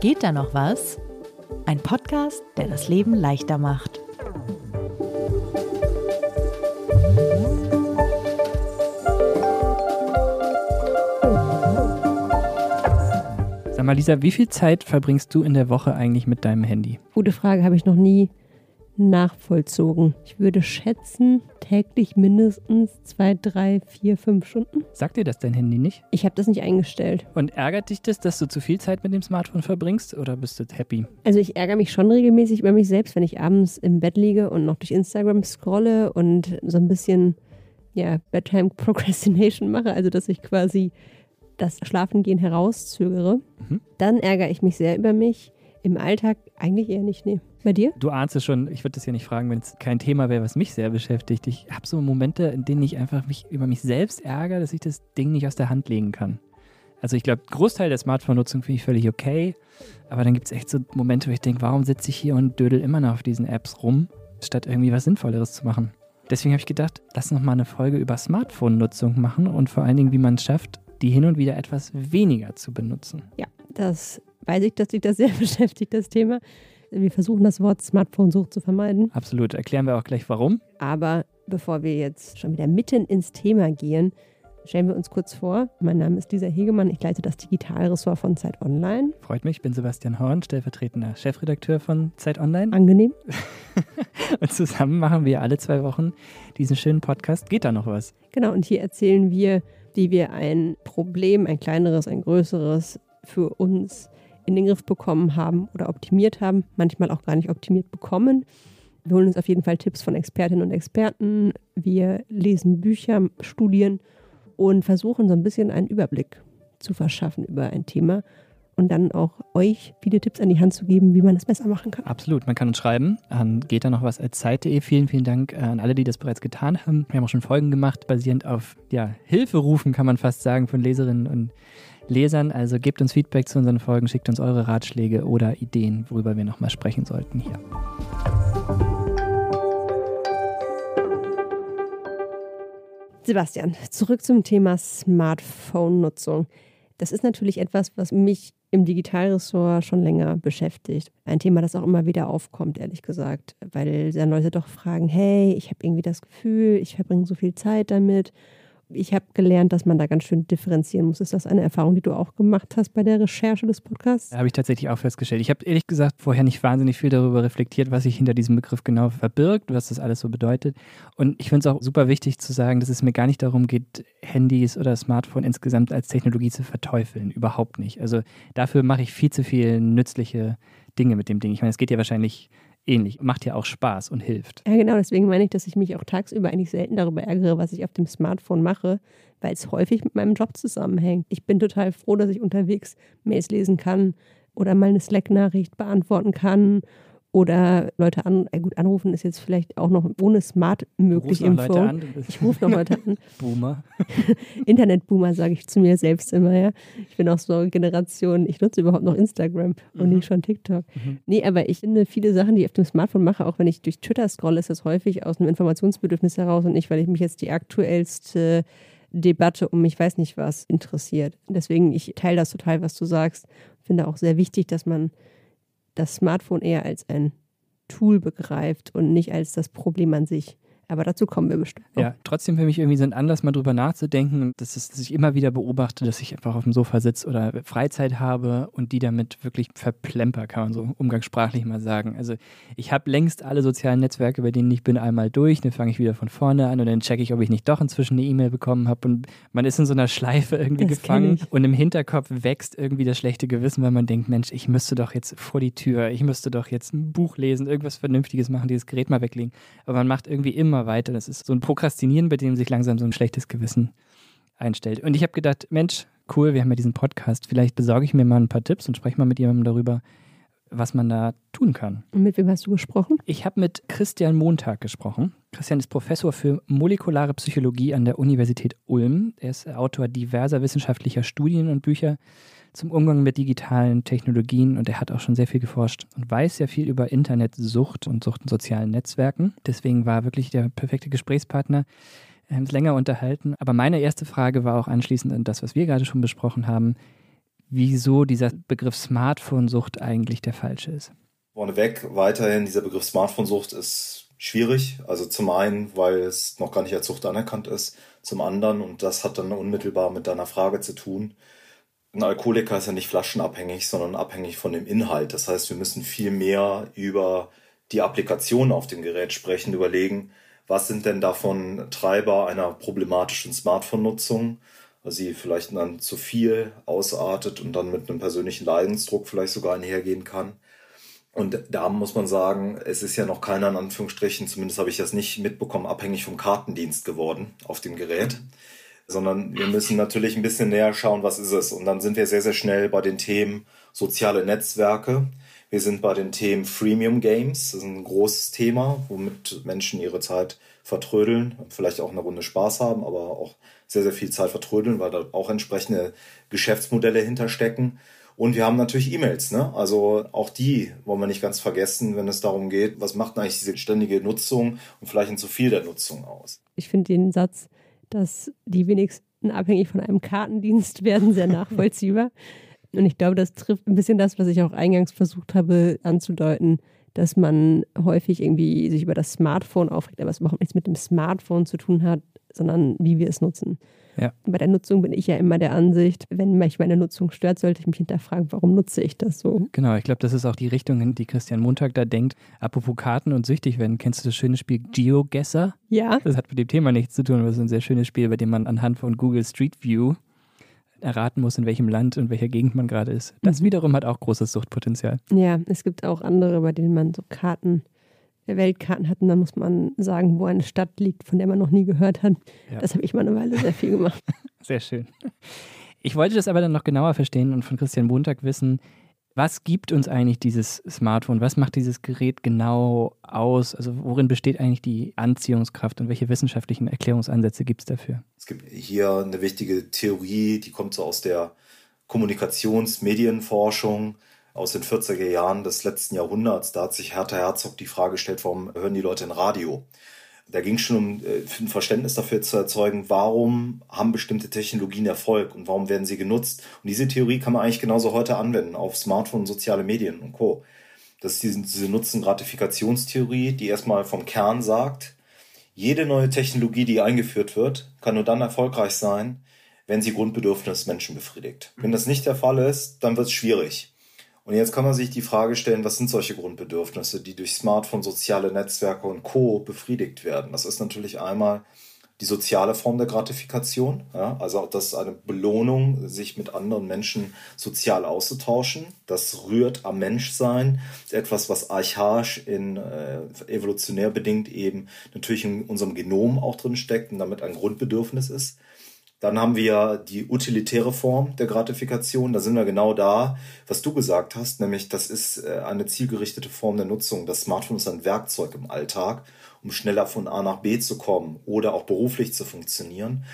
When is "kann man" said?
129.92-130.16, 240.46-240.72, 447.38-447.62, 464.72-464.94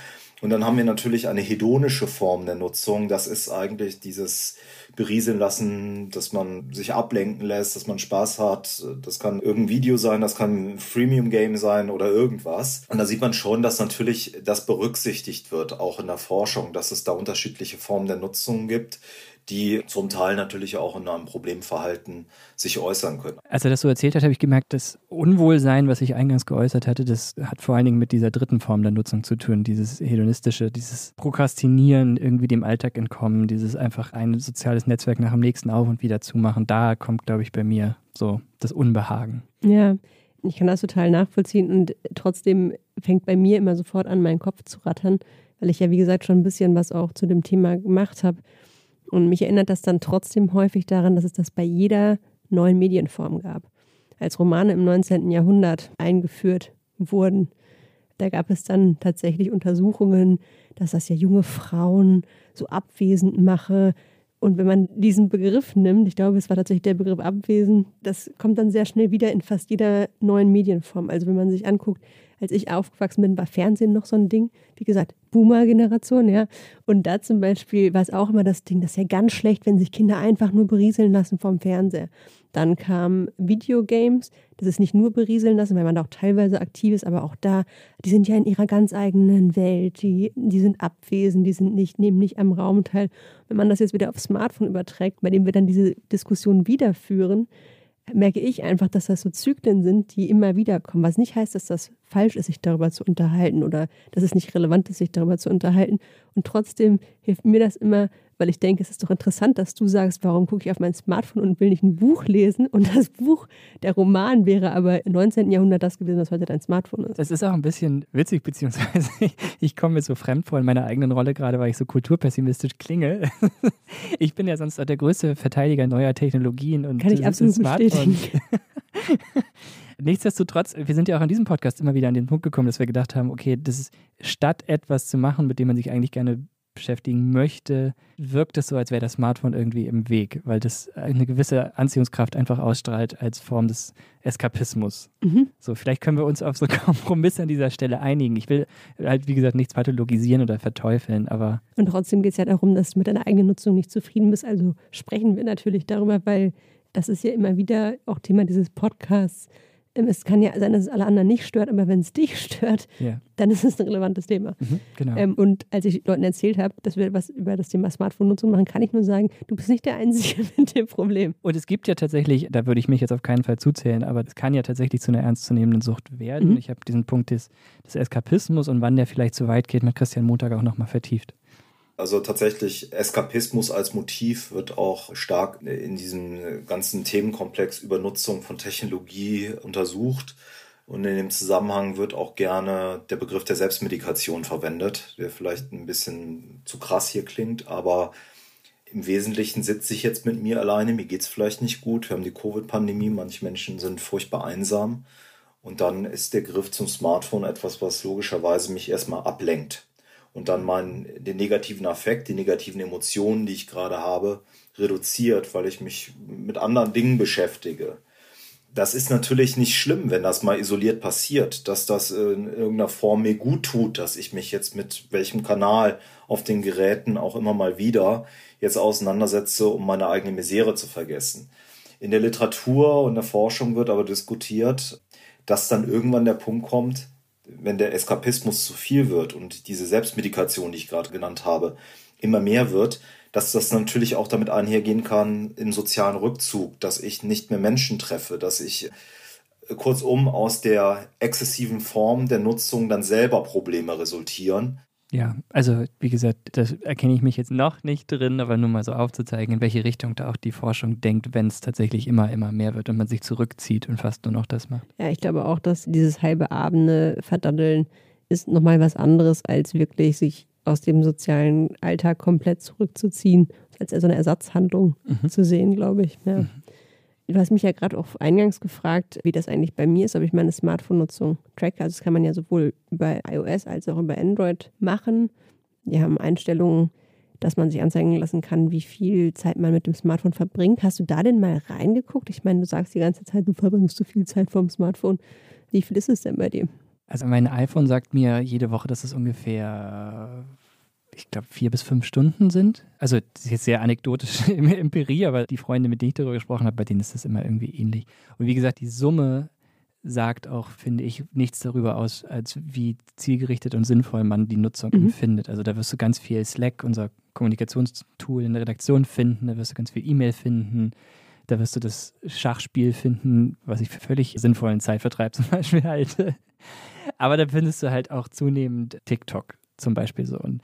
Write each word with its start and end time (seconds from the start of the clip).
Und 0.41 0.51
dann 0.51 0.65
haben 0.65 0.77
wir 0.77 0.85
natürlich 0.85 1.29
eine 1.29 1.41
hedonische 1.41 2.07
Form 2.07 2.45
der 2.45 2.55
Nutzung. 2.55 3.09
Das 3.09 3.27
ist 3.27 3.49
eigentlich 3.51 4.01
dieses 4.01 4.57
berieseln 4.97 5.39
lassen, 5.39 6.11
dass 6.11 6.33
man 6.33 6.73
sich 6.73 6.95
ablenken 6.95 7.47
lässt, 7.47 7.77
dass 7.77 7.87
man 7.87 7.99
Spaß 7.99 8.39
hat. 8.39 8.85
Das 9.03 9.19
kann 9.19 9.41
irgendein 9.41 9.69
Video 9.69 9.97
sein, 9.97 10.21
das 10.21 10.37
kann 10.37 10.75
ein 10.75 10.79
Freemium-Game 10.79 11.57
sein 11.57 11.91
oder 11.91 12.07
irgendwas. 12.07 12.83
Und 12.89 12.99
da 12.99 13.07
sieht 13.07 13.21
man 13.21 13.33
schon, 13.33 13.63
dass 13.63 13.79
natürlich 13.79 14.37
das 14.45 14.67
berücksichtigt 14.67 15.53
wird, 15.53 15.81
auch 15.81 16.01
in 16.01 16.07
der 16.07 16.19
Forschung, 16.19 16.73
dass 16.73 16.93
es 16.93 17.05
da 17.05 17.13
unterschiedliche 17.13 17.79
Formen 17.79 18.07
der 18.07 18.17
Nutzung 18.17 18.69
gibt 18.69 19.01
die 19.49 19.83
zum 19.87 20.09
Teil 20.09 20.37
natürlich 20.37 20.77
auch 20.77 20.97
in 20.99 21.09
einem 21.09 21.27
Problemverhalten 21.27 22.27
sich 22.57 22.79
äußern 22.79 23.21
können. 23.21 23.39
Als 23.49 23.65
er 23.65 23.71
das 23.71 23.81
so 23.81 23.89
erzählt 23.89 24.15
hat, 24.15 24.23
habe 24.23 24.33
ich 24.33 24.39
gemerkt, 24.39 24.73
das 24.73 24.99
Unwohlsein, 25.09 25.89
was 25.89 26.01
ich 26.01 26.15
eingangs 26.15 26.47
geäußert 26.47 26.87
hatte, 26.87 27.05
das 27.05 27.35
hat 27.43 27.61
vor 27.61 27.77
allen 27.77 27.85
Dingen 27.85 27.99
mit 27.99 28.13
dieser 28.13 28.31
dritten 28.31 28.61
Form 28.61 28.83
der 28.83 28.93
Nutzung 28.93 29.25
zu 29.25 29.37
tun, 29.37 29.65
dieses 29.65 30.01
hedonistische, 30.01 30.71
dieses 30.71 31.13
Prokrastinieren, 31.17 32.17
irgendwie 32.17 32.49
dem 32.49 32.65
Alltag 32.65 32.97
entkommen, 32.97 33.47
dieses 33.47 33.77
einfach 33.77 34.13
ein 34.13 34.39
soziales 34.39 34.87
Netzwerk 34.87 35.21
nach 35.21 35.33
dem 35.33 35.41
nächsten 35.41 35.71
auf 35.71 35.89
und 35.89 36.03
wieder 36.03 36.21
zumachen. 36.21 36.67
Da 36.67 36.97
kommt, 36.97 37.27
glaube 37.27 37.43
ich, 37.43 37.53
bei 37.53 37.65
mir 37.65 37.97
so 38.17 38.41
das 38.61 38.73
Unbehagen. 38.73 39.43
Ja, 39.63 39.97
ich 40.43 40.57
kann 40.57 40.67
das 40.67 40.81
total 40.81 41.11
nachvollziehen 41.11 41.71
und 41.71 41.97
trotzdem 42.15 42.75
fängt 43.01 43.25
bei 43.27 43.37
mir 43.37 43.57
immer 43.57 43.77
sofort 43.77 44.07
an, 44.07 44.23
meinen 44.23 44.39
Kopf 44.39 44.63
zu 44.65 44.79
rattern, 44.81 45.19
weil 45.61 45.71
ich 45.71 45.81
ja, 45.81 45.91
wie 45.91 45.97
gesagt, 45.97 46.25
schon 46.25 46.39
ein 46.39 46.43
bisschen 46.43 46.75
was 46.75 46.93
auch 46.93 47.13
zu 47.13 47.27
dem 47.27 47.43
Thema 47.43 47.77
gemacht 47.77 48.25
habe. 48.25 48.39
Und 49.15 49.29
mich 49.29 49.43
erinnert 49.43 49.71
das 49.71 49.81
dann 49.81 50.01
trotzdem 50.01 50.53
häufig 50.55 50.87
daran, 50.87 51.15
dass 51.15 51.25
es 51.25 51.33
das 51.33 51.53
bei 51.53 51.63
jeder 51.63 52.19
neuen 52.51 52.81
Medienform 52.81 53.39
gab. 53.39 53.63
Als 54.19 54.41
Romane 54.41 54.73
im 54.73 54.83
19. 54.83 55.31
Jahrhundert 55.31 55.93
eingeführt 55.99 56.73
wurden, 56.99 57.49
da 58.19 58.29
gab 58.29 58.51
es 58.51 58.65
dann 58.65 58.99
tatsächlich 58.99 59.53
Untersuchungen, 59.53 60.41
dass 60.75 60.91
das 60.91 61.09
ja 61.09 61.15
junge 61.15 61.45
Frauen 61.45 62.23
so 62.55 62.67
abwesend 62.67 63.41
mache. 63.41 63.95
Und 64.41 64.59
wenn 64.59 64.67
man 64.67 64.89
diesen 64.97 65.29
Begriff 65.29 65.77
nimmt, 65.77 66.09
ich 66.09 66.17
glaube, 66.17 66.37
es 66.37 66.49
war 66.49 66.57
tatsächlich 66.57 66.83
der 66.83 66.95
Begriff 66.95 67.21
abwesend, 67.21 67.87
das 68.03 68.33
kommt 68.37 68.59
dann 68.59 68.73
sehr 68.73 68.85
schnell 68.85 69.13
wieder 69.13 69.31
in 69.31 69.43
fast 69.43 69.71
jeder 69.71 70.09
neuen 70.19 70.51
Medienform. 70.51 71.09
Also 71.09 71.29
wenn 71.29 71.37
man 71.37 71.51
sich 71.51 71.69
anguckt, 71.69 72.03
als 72.45 72.53
ich 72.53 72.71
aufgewachsen 72.71 73.23
bin, 73.23 73.37
war 73.37 73.47
Fernsehen 73.47 73.93
noch 73.93 74.05
so 74.05 74.17
ein 74.17 74.29
Ding. 74.29 74.51
Wie 74.77 74.85
gesagt, 74.85 75.15
Boomer-Generation, 75.31 76.29
ja. 76.29 76.47
Und 76.87 77.05
da 77.05 77.21
zum 77.21 77.41
Beispiel 77.41 77.93
war 77.93 78.03
es 78.03 78.11
auch 78.11 78.31
immer 78.31 78.45
das 78.45 78.65
Ding, 78.65 78.81
das 78.81 78.93
ist 78.93 78.97
ja 78.97 79.05
ganz 79.05 79.33
schlecht, 79.33 79.67
wenn 79.67 79.79
sich 79.79 79.91
Kinder 79.91 80.19
einfach 80.19 80.53
nur 80.53 80.67
berieseln 80.67 81.13
lassen 81.13 81.39
vom 81.39 81.59
Fernseher. 81.59 82.09
Dann 82.53 82.77
kamen 82.77 83.29
Videogames, 83.37 84.31
das 84.59 84.69
ist 84.69 84.79
nicht 84.79 84.95
nur 84.95 85.13
berieseln 85.13 85.57
lassen, 85.57 85.75
weil 85.75 85.83
man 85.83 85.97
da 85.97 86.03
auch 86.03 86.09
teilweise 86.09 86.61
aktiv 86.61 86.95
ist, 86.95 87.05
aber 87.05 87.25
auch 87.25 87.35
da, 87.41 87.65
die 88.05 88.11
sind 88.11 88.29
ja 88.29 88.37
in 88.37 88.45
ihrer 88.45 88.67
ganz 88.67 88.93
eigenen 88.93 89.57
Welt, 89.57 90.03
die, 90.03 90.33
die 90.37 90.61
sind 90.61 90.81
abwesend, 90.81 91.47
die 91.47 91.53
sind 91.53 91.75
nicht, 91.75 91.99
nehmen 91.99 92.19
nicht 92.19 92.39
am 92.39 92.53
Raum 92.53 92.85
teil. 92.85 93.09
Wenn 93.49 93.57
man 93.57 93.69
das 93.69 93.81
jetzt 93.81 93.93
wieder 93.93 94.09
aufs 94.09 94.25
Smartphone 94.25 94.69
überträgt, 94.69 95.21
bei 95.21 95.31
dem 95.31 95.47
wir 95.47 95.53
dann 95.53 95.67
diese 95.67 95.97
Diskussion 96.13 96.69
wieder 96.69 96.95
führen, 96.95 97.49
merke 98.13 98.41
ich 98.41 98.63
einfach, 98.63 98.89
dass 98.89 99.07
das 99.07 99.23
so 99.23 99.31
Zyklen 99.31 99.83
sind, 99.83 100.15
die 100.15 100.29
immer 100.29 100.57
wieder 100.57 100.81
kommen. 100.81 101.03
Was 101.03 101.19
nicht 101.19 101.35
heißt, 101.35 101.55
dass 101.55 101.67
das 101.67 101.91
falsch 102.15 102.37
ist, 102.37 102.47
sich 102.47 102.61
darüber 102.61 102.91
zu 102.93 103.03
unterhalten 103.05 103.65
oder 103.65 103.89
dass 104.13 104.23
es 104.23 104.35
nicht 104.35 104.55
relevant 104.55 104.89
ist, 104.89 104.99
sich 104.99 105.11
darüber 105.11 105.37
zu 105.37 105.51
unterhalten. 105.51 105.99
Und 106.35 106.47
trotzdem 106.47 107.01
hilft 107.23 107.45
mir 107.45 107.59
das 107.59 107.75
immer, 107.75 108.09
weil 108.39 108.49
ich 108.49 108.61
denke, 108.61 108.83
es 108.83 108.91
ist 108.91 109.03
doch 109.03 109.11
interessant, 109.11 109.59
dass 109.59 109.75
du 109.75 109.89
sagst, 109.89 110.23
warum 110.23 110.47
gucke 110.47 110.65
ich 110.65 110.71
auf 110.71 110.79
mein 110.79 110.95
Smartphone 110.95 111.43
und 111.43 111.61
will 111.61 111.71
nicht 111.71 111.83
ein 111.83 111.97
Buch 111.97 112.25
lesen? 112.25 112.67
Und 112.69 112.95
das 112.95 113.11
Buch, 113.11 113.49
der 113.83 113.95
Roman 113.95 114.47
wäre 114.47 114.73
aber 114.73 115.05
im 115.07 115.13
19. 115.13 115.51
Jahrhundert 115.51 115.83
das 115.83 115.99
gewesen, 115.99 116.19
was 116.19 116.31
heute 116.31 116.45
dein 116.45 116.61
Smartphone 116.61 117.05
ist. 117.05 117.19
Das 117.19 117.31
ist 117.31 117.43
auch 117.43 117.53
ein 117.53 117.63
bisschen 117.63 118.05
witzig, 118.13 118.43
beziehungsweise 118.45 119.11
ich 119.61 119.75
komme 119.75 119.95
mir 119.95 120.03
so 120.03 120.15
fremd 120.15 120.47
vor 120.47 120.59
in 120.61 120.65
meiner 120.65 120.85
eigenen 120.85 121.11
Rolle, 121.11 121.35
gerade 121.35 121.59
weil 121.59 121.71
ich 121.71 121.77
so 121.77 121.85
kulturpessimistisch 121.85 122.79
klinge. 122.79 123.31
Ich 124.19 124.35
bin 124.35 124.47
ja 124.47 124.57
sonst 124.57 124.81
auch 124.81 124.85
der 124.85 124.97
größte 124.97 125.37
Verteidiger 125.37 125.87
neuer 125.87 126.15
Technologien 126.15 126.85
und 126.85 126.99
Kann 126.99 127.13
ich 127.13 127.27
absolut 127.27 127.57
bestätigen. 127.57 128.17
Nichtsdestotrotz, 130.01 130.75
wir 130.77 130.95
sind 130.95 131.09
ja 131.09 131.17
auch 131.17 131.21
an 131.21 131.29
diesem 131.29 131.45
Podcast 131.45 131.81
immer 131.81 131.95
wieder 131.95 132.09
an 132.09 132.15
den 132.15 132.27
Punkt 132.27 132.43
gekommen, 132.43 132.67
dass 132.67 132.79
wir 132.79 132.87
gedacht 132.87 133.15
haben, 133.15 133.31
okay, 133.31 133.57
das 133.61 133.79
ist 133.79 133.95
statt 134.21 134.65
etwas 134.67 135.07
zu 135.07 135.19
machen, 135.19 135.47
mit 135.47 135.59
dem 135.59 135.69
man 135.69 135.77
sich 135.77 135.91
eigentlich 135.91 136.11
gerne 136.11 136.45
beschäftigen 136.75 137.31
möchte, 137.31 137.95
wirkt 138.17 138.59
es 138.59 138.67
so, 138.67 138.77
als 138.77 138.91
wäre 138.91 139.01
das 139.01 139.13
Smartphone 139.13 139.53
irgendwie 139.53 139.87
im 139.87 140.09
Weg, 140.09 140.41
weil 140.45 140.61
das 140.61 140.91
eine 140.97 141.25
gewisse 141.25 141.77
Anziehungskraft 141.79 142.37
einfach 142.37 142.59
ausstrahlt 142.59 143.23
als 143.23 143.39
Form 143.39 143.69
des 143.69 143.95
Eskapismus. 144.23 145.09
Mhm. 145.23 145.49
So, 145.59 145.75
vielleicht 145.75 146.01
können 146.01 146.19
wir 146.19 146.25
uns 146.25 146.43
auf 146.43 146.57
so 146.57 146.67
Kompromisse 146.85 147.43
an 147.43 147.49
dieser 147.49 147.71
Stelle 147.71 148.01
einigen. 148.01 148.37
Ich 148.37 148.49
will 148.49 148.67
halt, 148.99 149.29
wie 149.29 149.35
gesagt, 149.35 149.55
nichts 149.55 149.75
pathologisieren 149.75 150.43
oder 150.43 150.59
verteufeln, 150.59 151.29
aber. 151.29 151.63
Und 151.77 151.87
trotzdem 151.87 152.23
geht 152.23 152.33
es 152.33 152.39
ja 152.39 152.45
darum, 152.45 152.75
dass 152.75 152.91
du 152.91 152.99
mit 152.99 153.07
deiner 153.07 153.27
eigenen 153.27 153.47
Nutzung 153.47 153.75
nicht 153.75 153.91
zufrieden 153.91 154.31
bist. 154.31 154.45
Also 154.45 154.75
sprechen 154.91 155.37
wir 155.37 155.45
natürlich 155.45 155.87
darüber, 155.87 156.21
weil 156.27 156.53
das 156.93 157.09
ist 157.09 157.25
ja 157.25 157.33
immer 157.33 157.57
wieder 157.57 157.95
auch 158.07 158.19
Thema 158.19 158.45
dieses 158.45 158.71
Podcasts 158.71 159.49
es 159.95 160.25
kann 160.25 160.43
ja 160.43 160.59
sein, 160.59 160.73
dass 160.73 160.83
es 160.83 160.89
alle 160.89 161.07
anderen 161.07 161.29
nicht 161.29 161.47
stört, 161.47 161.69
aber 161.69 161.87
wenn 161.89 162.01
es 162.01 162.13
dich 162.13 162.39
stört, 162.41 162.89
yeah. 163.01 163.21
dann 163.37 163.51
ist 163.51 163.65
es 163.65 163.81
ein 163.81 163.87
relevantes 163.87 164.27
Thema. 164.27 164.57
Mhm, 164.59 164.81
genau. 164.97 165.17
ähm, 165.17 165.35
und 165.35 165.67
als 165.71 165.85
ich 165.85 166.07
Leuten 166.07 166.25
erzählt 166.25 166.59
habe, 166.59 166.75
dass 166.83 166.97
wir 166.97 167.13
was 167.13 167.31
über 167.31 167.57
das 167.57 167.69
Thema 167.69 167.91
Smartphone-Nutzung 167.91 168.51
machen, 168.51 168.65
kann 168.65 168.83
ich 168.83 168.93
nur 168.93 169.05
sagen, 169.05 169.31
du 169.47 169.57
bist 169.57 169.69
nicht 169.69 169.85
der 169.85 169.97
Einzige 169.97 170.45
mit 170.57 170.75
dem 170.75 170.87
Problem. 170.87 171.35
Und 171.43 171.57
es 171.57 171.67
gibt 171.67 171.89
ja 171.89 171.95
tatsächlich, 171.95 172.49
da 172.51 172.67
würde 172.67 172.81
ich 172.81 172.89
mich 172.89 173.01
jetzt 173.01 173.13
auf 173.13 173.23
keinen 173.23 173.45
Fall 173.45 173.59
zuzählen, 173.59 174.05
aber 174.05 174.25
es 174.27 174.35
kann 174.35 174.55
ja 174.55 174.63
tatsächlich 174.63 175.01
zu 175.01 175.13
einer 175.13 175.21
ernstzunehmenden 175.21 175.81
Sucht 175.81 176.19
werden. 176.19 176.51
Mhm. 176.51 176.57
Ich 176.57 176.71
habe 176.71 176.81
diesen 176.87 177.05
Punkt 177.05 177.31
des, 177.31 177.51
des 177.85 177.95
Eskapismus 177.95 178.69
und 178.69 178.81
wann 178.81 178.97
der 178.97 179.07
vielleicht 179.07 179.35
zu 179.35 179.49
weit 179.49 179.69
geht, 179.69 179.83
mit 179.83 179.95
Christian 179.95 180.25
Montag 180.25 180.53
auch 180.53 180.63
nochmal 180.63 180.89
vertieft. 180.89 181.35
Also 181.97 182.19
tatsächlich 182.19 182.93
Eskapismus 182.93 183.71
als 183.71 183.95
Motiv 183.95 184.51
wird 184.51 184.79
auch 184.79 185.15
stark 185.15 185.63
in 185.63 185.97
diesem 185.97 186.67
ganzen 186.67 187.05
Themenkomplex 187.05 187.79
Übernutzung 187.79 188.43
von 188.43 188.59
Technologie 188.59 189.53
untersucht. 189.63 190.35
Und 190.87 191.05
in 191.05 191.17
dem 191.17 191.31
Zusammenhang 191.31 191.97
wird 191.97 192.13
auch 192.13 192.35
gerne 192.35 193.03
der 193.09 193.17
Begriff 193.17 193.45
der 193.45 193.57
Selbstmedikation 193.57 194.45
verwendet, 194.45 195.15
der 195.19 195.31
vielleicht 195.31 195.73
ein 195.73 195.87
bisschen 195.87 196.63
zu 196.65 196.79
krass 196.79 197.09
hier 197.09 197.25
klingt, 197.25 197.69
aber 197.69 198.13
im 198.85 199.07
Wesentlichen 199.07 199.63
sitze 199.63 199.95
ich 199.95 200.03
jetzt 200.03 200.27
mit 200.27 200.43
mir 200.43 200.61
alleine, 200.61 200.93
mir 200.93 201.07
geht 201.07 201.23
es 201.23 201.27
vielleicht 201.27 201.63
nicht 201.63 201.81
gut, 201.81 202.11
wir 202.11 202.17
haben 202.17 202.23
die 202.23 202.35
Covid-Pandemie, 202.35 203.09
manche 203.11 203.45
Menschen 203.45 203.79
sind 203.79 204.01
furchtbar 204.01 204.45
einsam 204.45 205.07
und 205.63 205.81
dann 205.81 206.05
ist 206.05 206.35
der 206.35 206.43
Griff 206.43 206.71
zum 206.71 206.87
Smartphone 206.87 207.45
etwas, 207.45 207.81
was 207.81 208.05
logischerweise 208.05 208.71
mich 208.71 208.91
erstmal 208.91 209.25
ablenkt 209.25 209.87
und 210.35 210.49
dann 210.49 210.65
meinen, 210.65 211.07
den 211.19 211.39
negativen 211.39 211.87
Affekt, 211.87 212.29
die 212.29 212.35
negativen 212.35 212.81
Emotionen, 212.81 213.47
die 213.47 213.55
ich 213.55 213.67
gerade 213.67 213.99
habe, 213.99 214.43
reduziert, 214.77 215.55
weil 215.55 215.67
ich 215.67 215.81
mich 215.81 216.13
mit 216.27 216.59
anderen 216.59 216.93
Dingen 216.93 217.17
beschäftige. 217.17 217.99
Das 218.75 218.95
ist 218.95 219.09
natürlich 219.09 219.57
nicht 219.57 219.77
schlimm, 219.77 220.11
wenn 220.11 220.25
das 220.25 220.43
mal 220.43 220.59
isoliert 220.59 221.01
passiert, 221.01 221.69
dass 221.69 221.87
das 221.87 222.11
in 222.11 222.49
irgendeiner 222.49 222.89
Form 222.89 223.23
mir 223.23 223.37
gut 223.37 223.63
tut, 223.63 223.99
dass 223.99 224.17
ich 224.17 224.33
mich 224.33 224.51
jetzt 224.51 224.75
mit 224.75 225.07
welchem 225.11 225.45
Kanal 225.45 226.01
auf 226.27 226.43
den 226.43 226.61
Geräten 226.61 227.17
auch 227.17 227.37
immer 227.37 227.55
mal 227.55 227.79
wieder 227.79 228.27
jetzt 228.61 228.77
auseinandersetze, 228.77 229.69
um 229.69 229.87
meine 229.87 230.09
eigene 230.09 230.33
Misere 230.33 230.75
zu 230.75 230.89
vergessen. 230.89 231.51
In 232.01 232.11
der 232.11 232.19
Literatur 232.19 233.05
und 233.05 233.15
der 233.15 233.23
Forschung 233.23 233.77
wird 233.77 233.91
aber 233.91 234.03
diskutiert, 234.03 235.01
dass 235.47 235.69
dann 235.69 235.89
irgendwann 235.89 236.25
der 236.25 236.35
Punkt 236.35 236.67
kommt, 236.69 237.07
wenn 237.47 237.79
der 237.79 237.93
Eskapismus 237.93 238.65
zu 238.65 238.73
viel 238.73 239.11
wird 239.11 239.33
und 239.35 239.69
diese 239.69 239.87
Selbstmedikation, 239.87 240.73
die 240.73 240.79
ich 240.79 240.89
gerade 240.89 241.11
genannt 241.11 241.45
habe, 241.45 241.77
immer 242.19 242.41
mehr 242.41 242.71
wird, 242.71 243.01
dass 243.33 243.53
das 243.53 243.73
natürlich 243.73 244.17
auch 244.17 244.29
damit 244.29 244.49
einhergehen 244.49 245.05
kann 245.05 245.53
im 245.57 245.73
sozialen 245.73 246.17
Rückzug, 246.17 246.79
dass 246.81 247.01
ich 247.01 247.23
nicht 247.23 247.51
mehr 247.51 247.59
Menschen 247.59 247.99
treffe, 247.99 248.39
dass 248.39 248.61
ich 248.61 248.91
äh, 249.69 249.75
kurzum 249.75 250.29
aus 250.29 250.61
der 250.61 251.09
exzessiven 251.19 251.81
Form 251.81 252.29
der 252.29 252.39
Nutzung 252.39 252.89
dann 252.89 253.03
selber 253.03 253.43
Probleme 253.43 253.99
resultieren 253.99 254.81
ja, 255.13 255.37
also 255.51 255.85
wie 256.01 256.11
gesagt, 256.11 256.57
da 256.57 256.65
erkenne 256.83 257.15
ich 257.15 257.23
mich 257.23 257.37
jetzt 257.37 257.51
noch 257.51 257.83
nicht 257.85 258.11
drin, 258.11 258.41
aber 258.41 258.57
nur 258.57 258.69
mal 258.69 258.83
so 258.83 258.93
aufzuzeigen, 258.93 259.55
in 259.55 259.61
welche 259.61 259.85
Richtung 259.85 260.15
da 260.15 260.29
auch 260.29 260.37
die 260.37 260.53
Forschung 260.53 261.01
denkt, 261.01 261.29
wenn 261.33 261.47
es 261.47 261.61
tatsächlich 261.61 262.09
immer, 262.09 262.31
immer 262.33 262.51
mehr 262.51 262.75
wird 262.75 262.89
und 262.89 262.97
man 262.97 263.07
sich 263.07 263.21
zurückzieht 263.21 263.89
und 263.89 264.01
fast 264.01 264.25
nur 264.25 264.33
noch 264.33 264.47
das 264.47 264.71
macht. 264.71 264.87
Ja, 264.99 265.11
ich 265.11 265.21
glaube 265.21 265.45
auch, 265.45 265.59
dass 265.59 265.85
dieses 265.85 266.23
halbe 266.23 266.51
Abende 266.51 267.19
verdaddeln 267.21 267.87
ist 268.29 268.49
nochmal 268.49 268.81
was 268.81 268.97
anderes, 268.97 269.45
als 269.45 269.75
wirklich 269.75 270.19
sich 270.19 270.49
aus 270.65 270.81
dem 270.81 271.05
sozialen 271.05 271.69
Alltag 271.81 272.19
komplett 272.19 272.63
zurückzuziehen, 272.63 273.49
als 273.79 273.91
so 273.91 274.07
eine 274.07 274.17
Ersatzhandlung 274.17 274.97
mhm. 275.05 275.29
zu 275.29 275.45
sehen, 275.45 275.77
glaube 275.77 276.03
ich. 276.03 276.19
Ja. 276.25 276.39
Mhm. 276.39 276.51
Du 277.27 277.37
hast 277.37 277.51
mich 277.51 277.63
ja 277.63 277.73
gerade 277.73 277.97
auch 277.97 278.17
eingangs 278.17 278.61
gefragt, 278.61 279.19
wie 279.23 279.33
das 279.33 279.49
eigentlich 279.49 279.75
bei 279.75 279.87
mir 279.87 280.05
ist, 280.05 280.15
ob 280.15 280.23
ich 280.23 280.35
meine 280.35 280.53
Smartphone-Nutzung 280.53 281.39
tracke. 281.57 281.83
Also 281.83 281.97
das 281.97 282.05
kann 282.05 282.13
man 282.13 282.23
ja 282.23 282.35
sowohl 282.35 282.75
über 282.91 283.21
iOS 283.31 283.67
als 283.67 283.89
auch 283.89 283.99
über 283.99 284.19
Android 284.19 284.71
machen. 284.79 285.31
Wir 285.85 286.03
haben 286.03 286.19
Einstellungen, 286.19 286.91
dass 287.41 287.57
man 287.57 287.71
sich 287.71 287.81
anzeigen 287.81 288.15
lassen 288.17 288.43
kann, 288.43 288.71
wie 288.71 288.83
viel 288.83 289.33
Zeit 289.33 289.59
man 289.59 289.73
mit 289.73 289.87
dem 289.87 289.95
Smartphone 289.95 290.35
verbringt. 290.35 290.83
Hast 290.83 291.01
du 291.01 291.05
da 291.05 291.23
denn 291.23 291.41
mal 291.41 291.63
reingeguckt? 291.67 292.29
Ich 292.29 292.45
meine, 292.45 292.61
du 292.61 292.67
sagst 292.67 292.95
die 292.95 293.01
ganze 293.01 293.25
Zeit, 293.25 293.49
du 293.49 293.55
verbringst 293.55 293.97
so 293.97 294.05
viel 294.05 294.27
Zeit 294.27 294.51
vom 294.51 294.69
Smartphone. 294.69 295.19
Wie 295.71 295.81
viel 295.81 295.97
ist 295.97 296.11
es 296.11 296.21
denn 296.21 296.37
bei 296.37 296.51
dir? 296.51 296.69
Also 297.07 297.27
mein 297.27 297.47
iPhone 297.47 297.87
sagt 297.87 298.13
mir 298.13 298.41
jede 298.41 298.71
Woche, 298.71 298.89
dass 298.89 299.03
es 299.03 299.15
ungefähr 299.15 300.45
ich 301.17 301.31
glaube, 301.31 301.47
vier 301.51 301.71
bis 301.71 301.83
fünf 301.83 302.05
Stunden 302.05 302.51
sind. 302.51 302.85
Also 302.99 303.19
das 303.35 303.45
ist 303.45 303.51
jetzt 303.51 303.65
sehr 303.65 303.81
anekdotisch 303.81 304.49
im 304.49 304.67
Empirie, 304.67 305.27
aber 305.27 305.45
die 305.47 305.57
Freunde, 305.57 305.89
mit 305.89 306.03
denen 306.03 306.09
ich 306.09 306.15
darüber 306.15 306.35
gesprochen 306.35 306.67
habe, 306.67 306.77
bei 306.77 306.85
denen 306.85 307.01
ist 307.01 307.15
das 307.15 307.25
immer 307.25 307.45
irgendwie 307.45 307.71
ähnlich. 307.71 308.07
Und 308.39 308.47
wie 308.47 308.55
gesagt, 308.55 308.81
die 308.81 308.89
Summe 308.89 309.51
sagt 310.05 310.47
auch, 310.47 310.69
finde 310.69 311.03
ich, 311.03 311.25
nichts 311.33 311.61
darüber 311.61 311.97
aus, 311.97 312.25
als 312.25 312.59
wie 312.63 312.97
zielgerichtet 313.17 313.75
und 313.75 313.85
sinnvoll 313.85 314.23
man 314.23 314.49
die 314.49 314.59
Nutzung 314.59 314.91
mhm. 314.93 315.07
empfindet. 315.07 315.49
Also 315.49 315.63
da 315.63 315.77
wirst 315.77 315.93
du 315.93 315.97
ganz 315.97 316.19
viel 316.19 316.45
Slack, 316.45 316.85
unser 316.85 317.11
Kommunikationstool 317.33 318.45
in 318.45 318.53
der 318.53 318.63
Redaktion 318.63 319.05
finden, 319.05 319.47
da 319.47 319.57
wirst 319.57 319.73
du 319.73 319.75
ganz 319.75 319.91
viel 319.91 320.07
E-Mail 320.07 320.33
finden, 320.33 320.93
da 321.47 321.59
wirst 321.59 321.75
du 321.75 321.81
das 321.81 322.15
Schachspiel 322.27 322.93
finden, 322.93 323.57
was 323.65 323.81
ich 323.81 323.89
für 323.89 324.01
völlig 324.01 324.35
sinnvollen 324.39 324.81
Zeitvertreib 324.81 325.35
zum 325.35 325.47
Beispiel 325.47 325.83
halte. 325.83 326.37
Aber 327.19 327.37
da 327.37 327.47
findest 327.49 327.83
du 327.83 327.91
halt 327.91 328.11
auch 328.11 328.29
zunehmend 328.29 328.99
TikTok 329.07 329.57
zum 329.77 329.95
Beispiel 329.95 330.27
so. 330.27 330.39
Und 330.39 330.63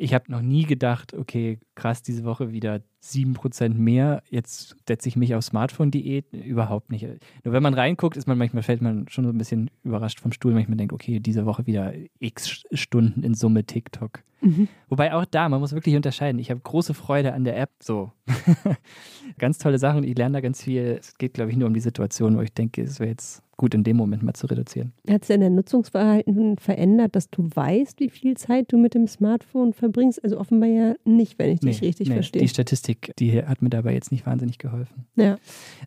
ich 0.00 0.14
habe 0.14 0.32
noch 0.32 0.40
nie 0.40 0.64
gedacht, 0.64 1.12
okay, 1.12 1.60
krass, 1.80 2.02
diese 2.02 2.24
Woche 2.24 2.52
wieder 2.52 2.80
7% 3.02 3.74
mehr. 3.74 4.22
Jetzt 4.28 4.76
setze 4.86 5.08
ich 5.08 5.16
mich 5.16 5.34
auf 5.34 5.42
Smartphone-Diät. 5.42 6.26
Überhaupt 6.32 6.92
nicht. 6.92 7.06
Nur 7.42 7.54
wenn 7.54 7.62
man 7.62 7.72
reinguckt, 7.72 8.18
ist 8.18 8.28
man 8.28 8.36
manchmal, 8.36 8.62
fällt 8.62 8.82
man 8.82 9.08
schon 9.08 9.24
so 9.24 9.30
ein 9.30 9.38
bisschen 9.38 9.70
überrascht 9.82 10.20
vom 10.20 10.32
Stuhl, 10.32 10.54
wenn 10.54 10.68
man 10.68 10.76
denkt, 10.76 10.92
okay, 10.92 11.20
diese 11.20 11.46
Woche 11.46 11.66
wieder 11.66 11.94
x 12.18 12.64
Stunden 12.72 13.22
in 13.22 13.34
Summe 13.34 13.64
TikTok. 13.64 14.22
Mhm. 14.42 14.68
Wobei 14.88 15.14
auch 15.14 15.24
da, 15.24 15.48
man 15.48 15.60
muss 15.60 15.72
wirklich 15.72 15.96
unterscheiden. 15.96 16.38
Ich 16.38 16.50
habe 16.50 16.60
große 16.60 16.94
Freude 16.94 17.32
an 17.32 17.44
der 17.44 17.58
App. 17.58 17.70
So. 17.82 18.12
ganz 19.38 19.58
tolle 19.58 19.78
Sachen. 19.78 20.04
Ich 20.04 20.16
lerne 20.16 20.34
da 20.34 20.40
ganz 20.40 20.62
viel. 20.62 20.98
Es 21.00 21.16
geht, 21.16 21.34
glaube 21.34 21.50
ich, 21.50 21.56
nur 21.56 21.66
um 21.66 21.74
die 21.74 21.80
Situation, 21.80 22.36
wo 22.36 22.42
ich 22.42 22.52
denke, 22.52 22.82
es 22.82 23.00
wäre 23.00 23.10
jetzt 23.10 23.42
gut 23.60 23.74
in 23.74 23.84
dem 23.84 23.98
Moment 23.98 24.22
mal 24.22 24.32
zu 24.32 24.46
reduzieren. 24.46 24.94
Hat 25.06 25.26
sich 25.26 25.34
denn 25.34 25.42
dein 25.42 25.54
Nutzungsverhalten 25.54 26.56
verändert, 26.56 27.14
dass 27.14 27.28
du 27.28 27.50
weißt, 27.54 28.00
wie 28.00 28.08
viel 28.08 28.34
Zeit 28.38 28.72
du 28.72 28.78
mit 28.78 28.94
dem 28.94 29.06
Smartphone 29.06 29.74
verbringst? 29.74 30.24
Also 30.24 30.40
offenbar 30.40 30.70
ja 30.70 30.94
nicht, 31.04 31.38
wenn 31.38 31.50
ich 31.50 31.60
dich 31.60 31.69
nee, 31.78 31.86
richtig 31.86 32.08
nee. 32.08 32.14
verstehe. 32.14 32.42
Die 32.42 32.48
Statistik 32.48 32.70
Statistik, 32.70 33.16
die 33.18 33.42
hat 33.42 33.62
mir 33.62 33.70
dabei 33.70 33.92
jetzt 33.92 34.12
nicht 34.12 34.26
wahnsinnig 34.26 34.58
geholfen. 34.58 35.06
Ja. 35.16 35.38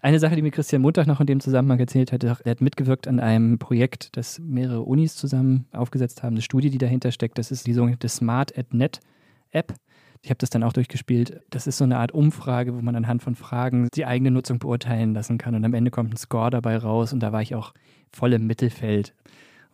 Eine 0.01 0.19
Sache, 0.19 0.35
die 0.35 0.41
mir 0.41 0.51
Christian 0.51 0.81
Montag 0.81 1.07
noch 1.07 1.19
in 1.19 1.27
dem 1.27 1.39
Zusammenhang 1.39 1.79
erzählt 1.79 2.11
hat, 2.11 2.23
er 2.23 2.37
hat 2.45 2.61
mitgewirkt 2.61 3.07
an 3.07 3.19
einem 3.19 3.57
Projekt, 3.59 4.15
das 4.17 4.39
mehrere 4.39 4.81
Unis 4.81 5.15
zusammen 5.15 5.65
aufgesetzt 5.71 6.23
haben, 6.23 6.35
eine 6.35 6.41
Studie, 6.41 6.69
die 6.69 6.77
dahinter 6.77 7.11
steckt. 7.11 7.37
Das 7.37 7.51
ist 7.51 7.67
die 7.67 7.73
sogenannte 7.73 8.09
Smart 8.09 8.57
at 8.57 8.73
Net 8.73 8.99
App. 9.51 9.73
Ich 10.21 10.29
habe 10.29 10.37
das 10.37 10.49
dann 10.49 10.63
auch 10.63 10.73
durchgespielt. 10.73 11.41
Das 11.49 11.67
ist 11.67 11.77
so 11.77 11.83
eine 11.83 11.97
Art 11.97 12.13
Umfrage, 12.13 12.73
wo 12.75 12.81
man 12.81 12.95
anhand 12.95 13.21
von 13.21 13.35
Fragen 13.35 13.89
die 13.93 14.05
eigene 14.05 14.31
Nutzung 14.31 14.59
beurteilen 14.59 15.13
lassen 15.13 15.37
kann. 15.37 15.53
Und 15.53 15.65
am 15.65 15.73
Ende 15.73 15.91
kommt 15.91 16.13
ein 16.13 16.17
Score 16.17 16.49
dabei 16.49 16.77
raus. 16.77 17.11
Und 17.11 17.19
da 17.19 17.33
war 17.33 17.41
ich 17.41 17.55
auch 17.55 17.73
voll 18.11 18.31
im 18.33 18.47
Mittelfeld. 18.47 19.13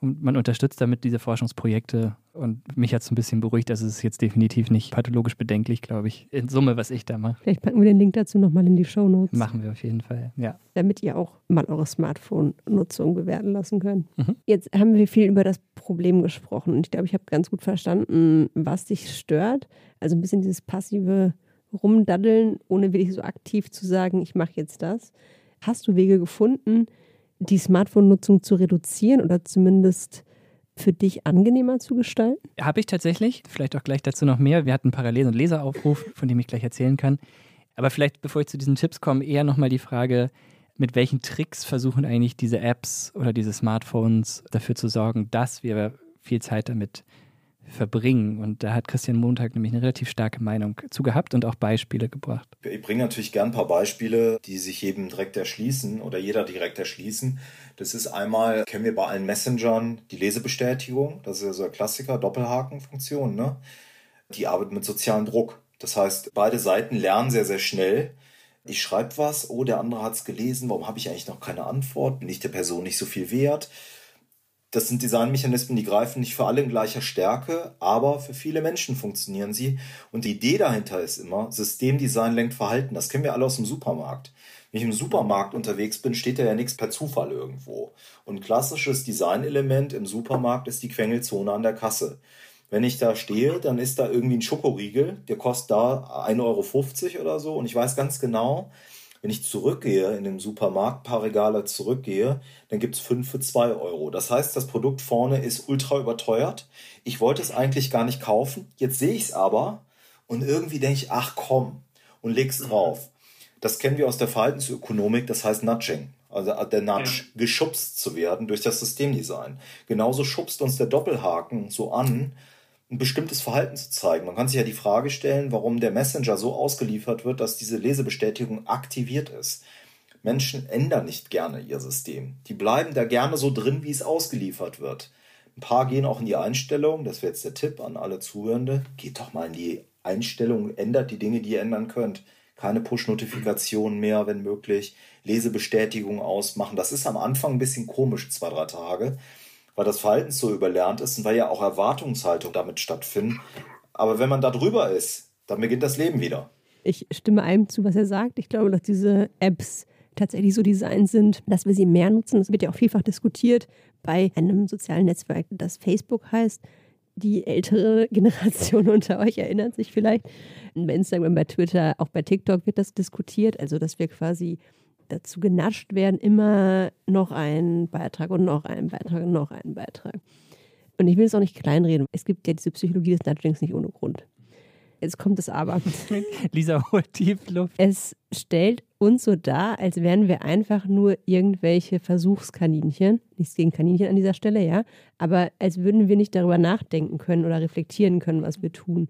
Und 0.01 0.23
man 0.23 0.37
unterstützt 0.37 0.79
damit 0.79 1.03
diese 1.03 1.19
Forschungsprojekte. 1.19 2.15
Und 2.33 2.77
mich 2.77 2.93
hat 2.93 3.01
es 3.01 3.11
ein 3.11 3.15
bisschen 3.15 3.41
beruhigt. 3.41 3.69
Also 3.69 3.85
es 3.85 3.97
ist 3.97 4.01
jetzt 4.01 4.21
definitiv 4.21 4.71
nicht 4.71 4.91
pathologisch 4.91 5.35
bedenklich, 5.35 5.81
glaube 5.81 6.07
ich, 6.07 6.27
in 6.31 6.47
Summe, 6.47 6.77
was 6.77 6.89
ich 6.89 7.05
da 7.05 7.17
mache. 7.17 7.41
Vielleicht 7.43 7.61
packen 7.61 7.81
wir 7.81 7.85
den 7.85 7.99
Link 7.99 8.13
dazu 8.13 8.39
nochmal 8.39 8.65
in 8.65 8.77
die 8.77 8.85
Show 8.85 9.09
Notes. 9.09 9.37
Machen 9.37 9.61
wir 9.61 9.71
auf 9.71 9.83
jeden 9.83 10.01
Fall, 10.01 10.31
ja. 10.37 10.57
Damit 10.73 11.03
ihr 11.03 11.17
auch 11.17 11.33
mal 11.49 11.65
eure 11.65 11.85
Smartphone-Nutzung 11.85 13.13
bewerten 13.13 13.51
lassen 13.51 13.79
könnt. 13.79 14.05
Mhm. 14.17 14.35
Jetzt 14.45 14.69
haben 14.73 14.93
wir 14.93 15.07
viel 15.07 15.27
über 15.27 15.43
das 15.43 15.59
Problem 15.75 16.21
gesprochen. 16.23 16.73
Und 16.75 16.87
ich 16.87 16.91
glaube, 16.91 17.07
ich 17.07 17.13
habe 17.13 17.23
ganz 17.25 17.49
gut 17.49 17.61
verstanden, 17.61 18.49
was 18.53 18.85
dich 18.85 19.13
stört. 19.13 19.67
Also 19.99 20.15
ein 20.15 20.21
bisschen 20.21 20.41
dieses 20.41 20.61
passive 20.61 21.33
Rumdaddeln, 21.73 22.59
ohne 22.67 22.93
wirklich 22.93 23.13
so 23.13 23.21
aktiv 23.21 23.69
zu 23.69 23.85
sagen, 23.85 24.21
ich 24.21 24.33
mache 24.33 24.53
jetzt 24.55 24.81
das. 24.81 25.11
Hast 25.61 25.87
du 25.87 25.95
Wege 25.95 26.19
gefunden, 26.19 26.85
die 27.39 27.57
Smartphone-Nutzung 27.57 28.43
zu 28.43 28.55
reduzieren 28.55 29.21
oder 29.21 29.43
zumindest 29.43 30.23
für 30.75 30.93
dich 30.93 31.25
angenehmer 31.25 31.79
zu 31.79 31.95
gestalten? 31.95 32.39
Habe 32.59 32.79
ich 32.79 32.85
tatsächlich. 32.85 33.43
Vielleicht 33.47 33.75
auch 33.75 33.83
gleich 33.83 34.01
dazu 34.01 34.25
noch 34.25 34.37
mehr. 34.37 34.65
Wir 34.65 34.73
hatten 34.73 34.91
Parallel- 34.91 35.27
und 35.27 35.35
Leseraufruf, 35.35 36.05
von 36.15 36.27
dem 36.27 36.39
ich 36.39 36.47
gleich 36.47 36.63
erzählen 36.63 36.97
kann. 36.97 37.19
Aber 37.75 37.89
vielleicht, 37.89 38.21
bevor 38.21 38.41
ich 38.41 38.47
zu 38.47 38.57
diesen 38.57 38.75
Tipps 38.75 39.01
komme, 39.01 39.25
eher 39.25 39.43
nochmal 39.43 39.69
die 39.69 39.79
Frage, 39.79 40.31
mit 40.77 40.95
welchen 40.95 41.21
Tricks 41.21 41.65
versuchen 41.65 42.05
eigentlich 42.05 42.37
diese 42.37 42.59
Apps 42.59 43.11
oder 43.15 43.33
diese 43.33 43.53
Smartphones 43.53 44.43
dafür 44.51 44.75
zu 44.75 44.87
sorgen, 44.87 45.29
dass 45.31 45.63
wir 45.63 45.93
viel 46.21 46.41
Zeit 46.41 46.69
damit 46.69 47.03
verbringen. 47.69 48.39
Und 48.39 48.63
da 48.63 48.73
hat 48.73 48.87
Christian 48.87 49.17
Montag 49.17 49.55
nämlich 49.55 49.73
eine 49.73 49.81
relativ 49.81 50.09
starke 50.09 50.43
Meinung 50.43 50.79
zu 50.89 51.03
gehabt 51.03 51.33
und 51.33 51.45
auch 51.45 51.55
Beispiele 51.55 52.09
gebracht. 52.09 52.47
Ich 52.63 52.81
bringe 52.81 53.03
natürlich 53.03 53.31
gern 53.31 53.49
ein 53.49 53.53
paar 53.53 53.67
Beispiele, 53.67 54.39
die 54.45 54.57
sich 54.57 54.81
jedem 54.81 55.09
direkt 55.09 55.37
erschließen 55.37 56.01
oder 56.01 56.17
jeder 56.17 56.43
direkt 56.43 56.79
erschließen. 56.79 57.39
Das 57.75 57.93
ist 57.93 58.07
einmal, 58.07 58.65
kennen 58.65 58.85
wir 58.85 58.95
bei 58.95 59.05
allen 59.05 59.25
Messengern 59.25 60.01
die 60.11 60.17
Lesebestätigung. 60.17 61.21
Das 61.23 61.37
ist 61.37 61.43
ja 61.45 61.53
so 61.53 61.63
ein 61.63 61.71
Klassiker, 61.71 62.17
Doppelhakenfunktion. 62.17 63.35
Ne? 63.35 63.57
Die 64.29 64.47
arbeitet 64.47 64.73
mit 64.73 64.85
sozialem 64.85 65.25
Druck. 65.25 65.61
Das 65.79 65.95
heißt, 65.95 66.33
beide 66.33 66.59
Seiten 66.59 66.95
lernen 66.95 67.31
sehr, 67.31 67.45
sehr 67.45 67.59
schnell. 67.59 68.11
Ich 68.65 68.81
schreibe 68.81 69.17
was, 69.17 69.49
oh, 69.49 69.63
der 69.63 69.79
andere 69.79 70.03
hat 70.03 70.13
es 70.13 70.25
gelesen, 70.25 70.69
warum 70.69 70.87
habe 70.87 70.99
ich 70.99 71.09
eigentlich 71.09 71.27
noch 71.27 71.39
keine 71.39 71.65
Antwort? 71.65 72.19
Bin 72.19 72.29
ich 72.29 72.39
der 72.39 72.49
Person 72.49 72.83
nicht 72.83 72.97
so 72.97 73.05
viel 73.05 73.31
wert? 73.31 73.69
Das 74.71 74.87
sind 74.87 75.01
Designmechanismen, 75.01 75.75
die 75.75 75.83
greifen 75.83 76.19
nicht 76.19 76.35
für 76.35 76.45
alle 76.45 76.61
in 76.61 76.69
gleicher 76.69 77.01
Stärke, 77.01 77.73
aber 77.79 78.19
für 78.19 78.35
viele 78.35 78.61
Menschen 78.61 78.95
funktionieren 78.95 79.51
sie. 79.51 79.79
Und 80.11 80.25
die 80.25 80.31
Idee 80.33 80.59
dahinter 80.59 81.01
ist 81.01 81.17
immer, 81.17 81.51
Systemdesign 81.51 82.35
lenkt 82.35 82.53
Verhalten. 82.53 82.93
Das 82.93 83.09
kennen 83.09 83.23
wir 83.23 83.33
alle 83.33 83.45
aus 83.45 83.55
dem 83.55 83.65
Supermarkt. 83.65 84.31
Wenn 84.71 84.81
ich 84.81 84.85
im 84.85 84.93
Supermarkt 84.93 85.55
unterwegs 85.55 85.97
bin, 85.99 86.13
steht 86.13 86.37
da 86.37 86.43
ja 86.43 86.53
nichts 86.53 86.75
per 86.75 86.91
Zufall 86.91 87.31
irgendwo. 87.31 87.93
Und 88.25 88.41
klassisches 88.41 89.03
Designelement 89.03 89.93
im 89.93 90.05
Supermarkt 90.05 90.67
ist 90.67 90.83
die 90.83 90.89
Quengelzone 90.89 91.51
an 91.51 91.63
der 91.63 91.73
Kasse. 91.73 92.19
Wenn 92.69 92.83
ich 92.83 92.99
da 92.99 93.15
stehe, 93.15 93.59
dann 93.59 93.79
ist 93.79 93.97
da 93.97 94.07
irgendwie 94.07 94.37
ein 94.37 94.43
Schokoriegel, 94.43 95.17
der 95.27 95.37
kostet 95.37 95.71
da 95.71 96.27
1,50 96.27 96.39
Euro 97.15 97.21
oder 97.21 97.39
so. 97.39 97.55
Und 97.55 97.65
ich 97.65 97.73
weiß 97.73 97.95
ganz 97.95 98.19
genau, 98.19 98.69
wenn 99.21 99.31
ich 99.31 99.43
zurückgehe, 99.43 100.15
in 100.15 100.23
den 100.23 100.39
Supermarkt, 100.39 101.03
paar 101.03 101.23
Regale 101.23 101.65
zurückgehe, 101.65 102.39
dann 102.69 102.79
gibt 102.79 102.95
es 102.95 103.01
fünf 103.01 103.29
für 103.29 103.39
zwei 103.39 103.73
Euro. 103.73 104.09
Das 104.09 104.31
heißt, 104.31 104.55
das 104.55 104.67
Produkt 104.67 105.01
vorne 105.01 105.43
ist 105.43 105.67
ultra 105.67 105.99
überteuert. 105.99 106.67
Ich 107.03 107.19
wollte 107.19 107.41
es 107.41 107.51
eigentlich 107.51 107.91
gar 107.91 108.05
nicht 108.05 108.21
kaufen. 108.21 108.71
Jetzt 108.77 108.99
sehe 108.99 109.13
ich 109.13 109.23
es 109.23 109.33
aber 109.33 109.83
und 110.27 110.43
irgendwie 110.43 110.79
denke 110.79 110.95
ich, 110.95 111.11
ach 111.11 111.35
komm, 111.35 111.81
und 112.21 112.33
leg's 112.33 112.59
drauf. 112.59 113.09
Das 113.61 113.79
kennen 113.79 113.97
wir 113.97 114.07
aus 114.07 114.17
der 114.17 114.27
Verhaltensökonomik, 114.27 115.27
das 115.27 115.43
heißt 115.43 115.63
Nudging. 115.63 116.13
Also 116.29 116.53
der 116.63 116.81
Nudge, 116.81 117.23
ja. 117.23 117.39
geschubst 117.41 117.99
zu 117.99 118.15
werden 118.15 118.47
durch 118.47 118.61
das 118.61 118.79
Systemdesign. 118.79 119.59
Genauso 119.87 120.23
schubst 120.23 120.61
uns 120.61 120.77
der 120.77 120.85
Doppelhaken 120.85 121.71
so 121.71 121.91
an, 121.91 122.33
ein 122.91 122.97
bestimmtes 122.97 123.41
Verhalten 123.41 123.75
zu 123.75 123.91
zeigen. 123.91 124.25
Man 124.25 124.35
kann 124.35 124.47
sich 124.47 124.57
ja 124.57 124.63
die 124.63 124.73
Frage 124.73 125.09
stellen, 125.09 125.51
warum 125.51 125.79
der 125.79 125.91
Messenger 125.91 126.37
so 126.37 126.55
ausgeliefert 126.55 127.23
wird, 127.23 127.39
dass 127.39 127.57
diese 127.57 127.77
Lesebestätigung 127.77 128.65
aktiviert 128.67 129.29
ist. 129.29 129.63
Menschen 130.23 130.67
ändern 130.67 131.05
nicht 131.05 131.29
gerne 131.29 131.61
ihr 131.61 131.79
System. 131.79 132.35
Die 132.47 132.53
bleiben 132.53 132.93
da 132.93 133.05
gerne 133.05 133.37
so 133.37 133.51
drin, 133.51 133.83
wie 133.83 133.91
es 133.91 134.01
ausgeliefert 134.01 134.79
wird. 134.79 135.11
Ein 135.55 135.61
paar 135.61 135.87
gehen 135.87 136.05
auch 136.05 136.19
in 136.19 136.25
die 136.25 136.35
Einstellung, 136.35 137.03
das 137.03 137.21
wäre 137.21 137.31
jetzt 137.31 137.45
der 137.45 137.53
Tipp 137.53 137.79
an 137.79 137.95
alle 137.95 138.19
Zuhörende, 138.19 138.83
geht 138.97 139.19
doch 139.19 139.33
mal 139.33 139.47
in 139.47 139.53
die 139.53 139.83
Einstellung, 140.03 140.75
ändert 140.75 141.11
die 141.11 141.19
Dinge, 141.19 141.41
die 141.41 141.51
ihr 141.51 141.61
ändern 141.61 141.87
könnt. 141.87 142.23
Keine 142.55 142.81
Push-Notifikationen 142.81 143.99
mehr, 143.99 144.27
wenn 144.27 144.41
möglich. 144.41 144.95
Lesebestätigung 145.23 146.19
ausmachen. 146.19 146.75
Das 146.75 146.91
ist 146.91 147.07
am 147.07 147.17
Anfang 147.17 147.53
ein 147.53 147.59
bisschen 147.59 147.87
komisch, 147.87 148.29
zwei, 148.29 148.49
drei 148.49 148.65
Tage 148.65 149.17
weil 149.79 149.85
das 149.85 150.01
Verhalten 150.01 150.31
so 150.31 150.53
überlernt 150.53 150.99
ist 150.99 151.17
und 151.17 151.23
weil 151.23 151.37
ja 151.37 151.47
auch 151.47 151.61
Erwartungshaltung 151.61 152.51
damit 152.51 152.81
stattfinden. 152.81 153.39
Aber 153.93 154.19
wenn 154.19 154.27
man 154.27 154.41
da 154.41 154.51
drüber 154.51 154.91
ist, 154.91 155.31
dann 155.47 155.61
beginnt 155.61 155.83
das 155.83 155.97
Leben 155.97 156.19
wieder. 156.19 156.49
Ich 156.83 157.07
stimme 157.13 157.43
allem 157.43 157.69
zu, 157.69 157.85
was 157.85 157.95
er 157.95 158.05
sagt. 158.05 158.39
Ich 158.39 158.49
glaube, 158.49 158.71
dass 158.71 158.81
diese 158.81 159.29
Apps 159.39 159.85
tatsächlich 160.15 160.53
so 160.53 160.63
designt 160.63 161.09
sind, 161.09 161.43
dass 161.47 161.65
wir 161.65 161.73
sie 161.73 161.85
mehr 161.85 162.09
nutzen. 162.09 162.39
Das 162.39 162.51
wird 162.51 162.61
ja 162.61 162.71
auch 162.71 162.75
vielfach 162.75 163.03
diskutiert 163.03 163.69
bei 164.03 164.33
einem 164.35 164.67
sozialen 164.67 165.05
Netzwerk, 165.05 165.45
das 165.49 165.77
Facebook 165.77 166.29
heißt. 166.29 166.61
Die 167.15 167.47
ältere 167.47 168.07
Generation 168.11 168.89
unter 168.89 169.17
euch 169.19 169.37
erinnert 169.37 169.75
sich 169.75 169.93
vielleicht. 169.93 170.25
Bei 170.75 170.93
Instagram, 170.93 171.35
bei 171.35 171.45
Twitter, 171.45 171.95
auch 171.99 172.09
bei 172.09 172.21
TikTok 172.21 172.65
wird 172.65 172.77
das 172.77 172.93
diskutiert. 172.93 173.57
Also, 173.61 173.79
dass 173.79 173.97
wir 173.97 174.09
quasi 174.09 174.57
dazu 175.09 175.39
genascht 175.39 175.93
werden, 175.93 176.19
immer 176.19 176.91
noch 177.07 177.31
einen 177.31 177.89
Beitrag 177.89 178.29
und 178.31 178.45
noch 178.45 178.65
einen 178.65 178.87
Beitrag 178.87 179.23
und 179.23 179.31
noch 179.31 179.51
einen 179.51 179.73
Beitrag. 179.73 180.19
Und 180.97 181.07
ich 181.07 181.17
will 181.17 181.25
es 181.25 181.35
auch 181.35 181.39
nicht 181.39 181.55
kleinreden. 181.55 182.05
Es 182.11 182.25
gibt 182.25 182.47
ja 182.47 182.53
diese 182.53 182.71
Psychologie 182.71 183.15
des 183.15 183.25
Nudgings 183.25 183.61
nicht 183.61 183.73
ohne 183.73 183.89
Grund. 183.89 184.25
Jetzt 185.01 185.17
kommt 185.17 185.39
es 185.39 185.47
aber. 185.47 185.81
Lisa 186.51 186.83
holt 186.91 187.13
tief 187.13 187.49
Luft. 187.49 187.73
Es 187.77 188.15
stellt 188.33 188.83
uns 188.97 189.23
so 189.23 189.37
dar, 189.37 189.79
als 189.79 189.97
wären 189.97 190.27
wir 190.27 190.41
einfach 190.43 190.85
nur 190.87 191.17
irgendwelche 191.25 191.99
Versuchskaninchen. 191.99 193.21
Nichts 193.37 193.55
gegen 193.55 193.71
Kaninchen 193.71 194.07
an 194.07 194.17
dieser 194.17 194.33
Stelle, 194.33 194.65
ja. 194.65 194.83
Aber 195.17 195.51
als 195.57 195.77
würden 195.77 196.09
wir 196.09 196.17
nicht 196.17 196.35
darüber 196.35 196.57
nachdenken 196.57 197.17
können 197.17 197.45
oder 197.45 197.61
reflektieren 197.61 198.19
können, 198.19 198.41
was 198.41 198.61
wir 198.61 198.73
tun. 198.73 199.07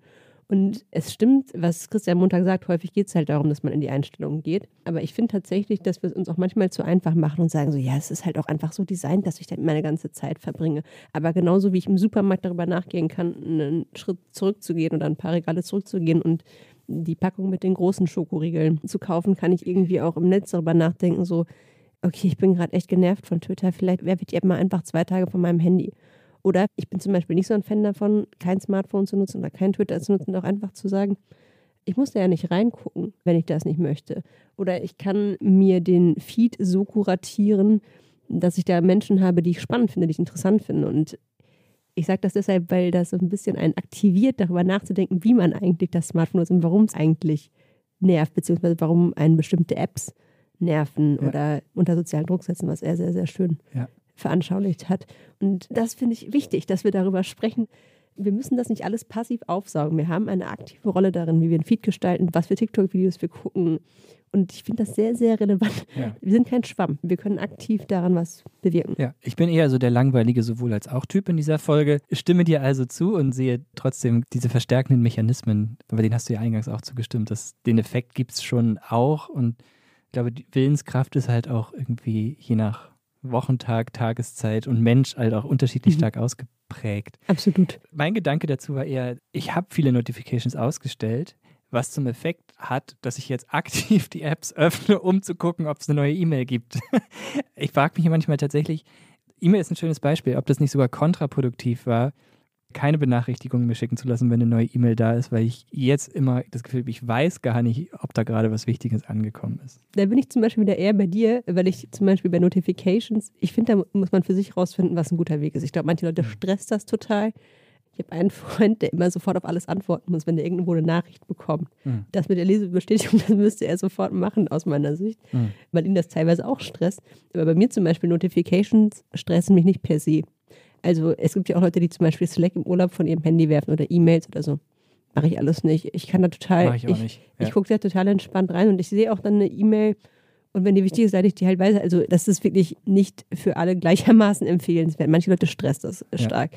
Und 0.52 0.84
es 0.90 1.14
stimmt, 1.14 1.52
was 1.54 1.92
Christian 1.92 2.18
Montag 2.18 2.44
sagt, 2.44 2.68
häufig 2.68 2.92
geht 2.92 3.08
es 3.08 3.14
halt 3.14 3.30
darum, 3.30 3.50
dass 3.50 3.62
man 3.62 3.72
in 3.72 3.82
die 3.82 3.92
Einstellungen 3.92 4.42
geht. 4.42 4.68
Aber 4.84 5.04
ich 5.04 5.14
finde 5.14 5.32
tatsächlich, 5.32 5.82
dass 5.82 6.02
wir 6.02 6.10
es 6.10 6.16
uns 6.16 6.28
auch 6.28 6.38
manchmal 6.38 6.72
zu 6.72 6.84
einfach 6.84 7.14
machen 7.14 7.42
und 7.42 7.52
sagen 7.52 7.72
so, 7.72 7.78
ja, 7.78 7.96
es 7.96 8.10
ist 8.10 8.26
halt 8.26 8.40
auch 8.40 8.48
einfach 8.48 8.72
so 8.72 8.84
designt, 8.84 9.28
dass 9.28 9.40
ich 9.40 9.46
da 9.46 9.56
meine 9.60 9.84
ganze 9.84 10.12
Zeit 10.12 10.40
verbringe. 10.40 10.82
Aber 11.14 11.34
genauso 11.34 11.72
wie 11.72 11.78
ich 11.78 11.86
im 11.86 12.00
Supermarkt 12.00 12.46
darüber 12.46 12.66
nachgehen 12.66 13.10
kann, 13.10 13.36
einen 13.36 13.86
Schritt 13.94 14.18
zurückzugehen 14.32 14.96
oder 14.96 15.06
ein 15.06 15.18
paar 15.18 15.34
Regale 15.34 15.62
zurückzugehen 15.62 16.20
und 16.20 16.44
die 16.88 17.16
Packung 17.16 17.52
mit 17.52 17.62
den 17.62 17.76
großen 17.76 18.08
Schokoriegeln 18.08 18.82
zu 18.88 18.98
kaufen, 18.98 19.36
kann 19.36 19.52
ich 19.52 19.68
irgendwie 19.68 20.02
auch 20.02 20.18
im 20.18 20.30
Netz 20.30 20.50
darüber 20.50 20.74
nachdenken, 20.74 21.26
so, 21.26 21.46
okay, 22.02 22.26
ich 22.26 22.38
bin 22.38 22.56
gerade 22.56 22.74
echt 22.74 22.88
genervt 22.88 23.28
von 23.28 23.40
Twitter, 23.40 23.72
vielleicht 23.72 24.04
werfe 24.04 24.24
ich 24.24 24.28
die 24.28 24.36
App 24.36 24.46
mal 24.46 24.58
einfach 24.58 24.82
zwei 24.82 25.04
Tage 25.04 25.30
von 25.30 25.42
meinem 25.42 25.60
Handy. 25.60 25.94
Oder 26.44 26.68
ich 26.76 26.90
bin 26.90 27.00
zum 27.00 27.14
Beispiel 27.14 27.36
nicht 27.36 27.48
so 27.48 27.54
ein 27.54 27.64
Fan 27.64 27.84
davon, 27.84 28.28
kein 28.40 28.60
Smartphone 28.62 29.08
zu 29.08 29.18
nutzen 29.18 29.40
oder 29.40 29.50
kein 29.50 29.74
Twitter 29.74 30.00
zu 30.00 30.14
nutzen, 30.14 30.36
auch 30.36 30.44
einfach 30.44 30.72
zu 30.72 30.88
sagen, 30.88 31.18
ich 31.86 31.98
muss 31.98 32.12
da 32.12 32.20
ja 32.20 32.28
nicht 32.28 32.52
reingucken, 32.52 33.14
wenn 33.24 33.36
ich 33.36 33.46
das 33.46 33.66
nicht 33.66 33.80
möchte. 33.80 34.24
Oder 34.58 34.84
ich 34.84 34.98
kann 34.98 35.38
mir 35.42 35.82
den 35.82 36.16
Feed 36.20 36.56
so 36.60 36.86
kuratieren, 36.86 37.82
dass 38.28 38.58
ich 38.58 38.66
da 38.66 38.80
Menschen 38.82 39.22
habe, 39.22 39.42
die 39.42 39.52
ich 39.52 39.62
spannend 39.62 39.92
finde, 39.92 40.08
die 40.08 40.12
ich 40.12 40.20
interessant 40.20 40.62
finde. 40.64 40.88
Und 40.88 41.18
ich 41.96 42.06
sage 42.06 42.20
das 42.22 42.34
deshalb, 42.34 42.70
weil 42.70 42.92
das 42.92 43.10
so 43.10 43.18
ein 43.18 43.30
bisschen 43.30 43.56
einen 43.56 43.76
aktiviert, 43.76 44.40
darüber 44.40 44.64
nachzudenken, 44.64 45.24
wie 45.24 45.34
man 45.34 45.54
eigentlich 45.54 45.90
das 45.90 46.10
Smartphone 46.10 46.40
nutzt 46.40 46.52
und 46.52 46.64
warum 46.64 46.84
es 46.84 46.94
eigentlich 46.94 47.52
nervt, 48.00 48.34
beziehungsweise 48.34 48.76
warum 48.80 49.14
einen 49.16 49.36
bestimmte 49.36 49.76
Apps 49.76 50.14
nerven 50.60 51.18
ja. 51.22 51.28
oder 51.28 51.62
unter 51.74 51.96
sozialen 51.96 52.28
Druck 52.28 52.44
setzen, 52.44 52.68
was 52.68 52.82
er 52.82 52.96
sehr, 52.98 53.14
sehr 53.14 53.28
schön 53.28 53.58
ja 53.74 53.88
veranschaulicht 54.20 54.90
hat. 54.90 55.06
Und 55.40 55.68
das 55.70 55.94
finde 55.94 56.14
ich 56.14 56.34
wichtig, 56.34 56.66
dass 56.66 56.84
wir 56.84 56.92
darüber 56.92 57.24
sprechen. 57.24 57.68
Wir 58.16 58.32
müssen 58.32 58.58
das 58.58 58.70
nicht 58.70 58.84
alles 58.84 59.06
passiv 59.06 59.42
aufsaugen. 59.48 59.98
Wir 59.98 60.10
haben 60.10 60.28
eine 60.28 60.48
aktive 60.48 60.90
Rolle 60.90 61.12
darin, 61.12 61.42
wie 61.42 61.50
wir 61.50 61.58
ein 61.58 61.64
Feed 61.64 61.84
gestalten, 61.84 62.30
was 62.34 62.48
für 62.48 62.56
TikTok-Videos 62.56 63.22
wir 63.22 63.30
gucken 63.30 63.80
Und 64.32 64.54
ich 64.54 64.64
finde 64.64 64.84
das 64.84 64.96
sehr, 64.96 65.16
sehr 65.16 65.40
relevant. 65.40 65.86
Ja. 65.96 66.16
Wir 66.22 66.34
sind 66.34 66.48
kein 66.48 66.64
Schwamm. 66.64 67.00
Wir 67.02 67.18
können 67.18 67.40
aktiv 67.40 67.86
daran 67.86 68.16
was 68.16 68.44
bewirken. 68.62 68.96
Ja, 68.98 69.14
ich 69.22 69.36
bin 69.36 69.50
eher 69.50 69.70
so 69.70 69.78
der 69.78 69.90
langweilige 69.90 70.44
sowohl 70.44 70.74
als 70.74 70.88
auch 70.88 71.06
Typ 71.06 71.30
in 71.30 71.38
dieser 71.38 71.60
Folge. 71.60 72.00
Ich 72.10 72.20
stimme 72.20 72.44
dir 72.44 72.62
also 72.62 72.86
zu 72.86 73.16
und 73.16 73.32
sehe 73.32 73.66
trotzdem 73.76 74.24
diese 74.34 74.50
verstärkenden 74.50 75.02
Mechanismen, 75.02 75.78
bei 75.88 76.02
denen 76.02 76.14
hast 76.14 76.30
du 76.30 76.34
ja 76.34 76.40
eingangs 76.40 76.68
auch 76.68 76.82
zugestimmt, 76.82 77.32
dass 77.32 77.56
den 77.66 77.78
Effekt 77.80 78.16
gibt 78.16 78.34
es 78.34 78.44
schon 78.44 78.78
auch. 78.88 79.30
Und 79.30 79.56
ich 80.08 80.12
glaube, 80.12 80.32
die 80.32 80.46
Willenskraft 80.52 81.16
ist 81.16 81.30
halt 81.30 81.50
auch 81.50 81.74
irgendwie 81.74 82.38
je 82.40 82.56
nach 82.56 82.90
Wochentag, 83.22 83.94
Tageszeit 83.94 84.68
und 84.68 84.82
Mensch 84.82 85.16
halt 85.16 85.34
auch 85.34 85.44
unterschiedlich 85.44 85.96
Mhm. 85.96 86.00
stark 86.00 86.18
ausgeprägt. 86.18 87.18
Absolut. 87.28 87.80
Mein 87.92 88.14
Gedanke 88.14 88.48
dazu 88.48 88.76
war 88.76 88.86
eher, 88.86 89.18
ich 89.32 89.56
habe 89.56 89.68
viele 89.72 89.92
Notifications 89.92 90.56
ausgestellt, 90.56 91.36
was 91.72 91.92
zum 91.92 92.08
Effekt 92.08 92.54
hat, 92.58 92.96
dass 93.02 93.18
ich 93.18 93.30
jetzt 93.30 93.54
aktiv 93.54 94.10
die 94.10 94.22
Apps 94.24 94.54
öffne, 94.54 95.00
um 95.00 95.22
zu 95.22 95.36
gucken, 95.36 95.68
ob 95.68 95.80
es 95.80 95.90
eine 95.90 95.96
neue 95.98 96.14
E-Mail 96.14 96.46
gibt. 96.46 96.80
Ich 97.56 97.72
frage 97.74 97.96
mich 98.02 98.10
manchmal 98.10 98.38
tatsächlich, 98.38 98.86
E-Mail 99.42 99.60
ist 99.62 99.70
ein 99.70 99.76
schönes 99.76 100.00
Beispiel, 100.00 100.38
ob 100.38 100.46
das 100.46 100.62
nicht 100.62 100.72
sogar 100.72 100.88
kontraproduktiv 100.88 101.86
war, 101.86 102.14
keine 102.74 102.98
Benachrichtigungen 102.98 103.66
mir 103.68 103.76
schicken 103.76 103.98
zu 103.98 104.08
lassen, 104.08 104.30
wenn 104.30 104.42
eine 104.42 104.50
neue 104.50 104.66
E-Mail 104.66 104.96
da 104.96 105.14
ist, 105.14 105.32
weil 105.32 105.44
ich 105.44 105.66
jetzt 105.72 106.08
immer 106.14 106.44
das 106.52 106.62
Gefühl 106.64 106.82
habe, 106.82 106.90
ich 106.92 107.06
weiß 107.08 107.42
gar 107.42 107.64
nicht, 107.64 107.90
ob 108.00 108.14
da 108.14 108.24
gerade 108.24 108.52
was 108.52 108.68
Wichtiges 108.68 109.06
angekommen 109.06 109.60
ist. 109.66 109.82
Da 109.96 110.06
bin 110.06 110.18
ich 110.20 110.30
zum 110.30 110.42
Beispiel 110.42 110.62
wieder 110.64 110.78
eher 110.78 110.94
bei 110.94 111.08
dir, 111.08 111.44
weil 111.48 111.68
ich 111.68 111.88
zum 111.92 112.06
Beispiel 112.06 112.30
bei 112.30 112.40
Notifications, 112.40 113.32
ich 113.40 113.54
finde, 113.54 113.76
da 113.76 113.84
muss 113.94 114.12
man 114.12 114.24
für 114.24 114.36
sich 114.36 114.56
rausfinden, 114.56 114.96
was 114.96 115.12
ein 115.12 115.18
guter 115.18 115.42
Weg 115.42 115.56
ist. 115.56 115.64
Ich 115.64 115.72
glaube, 115.72 115.88
manche 115.88 116.06
Leute 116.06 116.24
stresst 116.24 116.70
das 116.72 116.86
total. 116.86 117.34
Ich 117.94 118.00
habe 118.06 118.12
einen 118.12 118.30
Freund, 118.30 118.82
der 118.84 118.94
immer 118.94 119.10
sofort 119.10 119.36
auf 119.36 119.46
alles 119.46 119.68
antworten 119.68 120.12
muss, 120.12 120.28
wenn 120.28 120.36
der 120.36 120.46
irgendwo 120.46 120.72
eine 120.74 120.84
Nachricht 120.84 121.26
bekommt. 121.28 121.70
Mhm. 121.86 122.06
Das 122.12 122.30
mit 122.30 122.38
der 122.38 122.46
Lesebestätigung, 122.46 123.20
das 123.28 123.36
müsste 123.36 123.66
er 123.66 123.78
sofort 123.80 124.14
machen, 124.14 124.48
aus 124.48 124.66
meiner 124.68 124.96
Sicht, 124.96 125.20
Mhm. 125.34 125.50
weil 125.72 125.86
ihn 125.88 125.96
das 125.96 126.08
teilweise 126.08 126.46
auch 126.48 126.60
stresst. 126.60 127.02
Aber 127.34 127.46
bei 127.46 127.56
mir 127.56 127.70
zum 127.72 127.84
Beispiel 127.84 128.10
Notifications 128.10 129.04
stressen 129.16 129.56
mich 129.56 129.66
nicht 129.66 129.82
per 129.82 130.00
se. 130.00 130.22
Also 130.82 131.14
es 131.18 131.34
gibt 131.34 131.50
ja 131.50 131.56
auch 131.58 131.62
Leute, 131.62 131.80
die 131.80 131.90
zum 131.90 132.06
Beispiel 132.06 132.28
Slack 132.28 132.56
im 132.56 132.64
Urlaub 132.64 132.94
von 132.94 133.08
ihrem 133.08 133.24
Handy 133.24 133.50
werfen 133.50 133.72
oder 133.72 133.90
E-Mails 133.90 134.28
oder 134.28 134.44
so. 134.44 134.60
Mache 135.16 135.28
ich 135.28 135.40
alles 135.40 135.64
nicht. 135.64 135.90
Ich 135.94 136.08
kann 136.08 136.22
da 136.22 136.28
total. 136.28 136.66
Mache 136.66 136.78
ich 136.78 136.88
auch 136.88 136.98
nicht. 136.98 137.22
Ja. 137.40 137.48
Ich 137.48 137.52
gucke 137.54 137.68
da 137.68 137.78
total 137.78 138.08
entspannt 138.08 138.52
rein 138.52 138.70
und 138.70 138.80
ich 138.80 138.90
sehe 138.90 139.12
auch 139.12 139.20
dann 139.20 139.36
eine 139.36 139.48
E-Mail 139.48 139.96
und 140.54 140.66
wenn 140.66 140.76
die 140.76 140.84
wichtig 140.84 141.06
ist, 141.06 141.12
leite 141.12 141.28
ich 141.28 141.36
die 141.36 141.46
halt 141.46 141.60
weiter. 141.60 141.82
Also 141.82 142.04
das 142.08 142.28
ist 142.28 142.44
wirklich 142.44 142.76
nicht 142.86 143.26
für 143.34 143.58
alle 143.58 143.76
gleichermaßen 143.76 144.48
empfehlenswert. 144.48 145.10
Manche 145.10 145.30
Leute 145.30 145.48
stresst 145.48 145.84
das 145.84 146.06
Ja. 146.12 146.18
stark. 146.20 146.52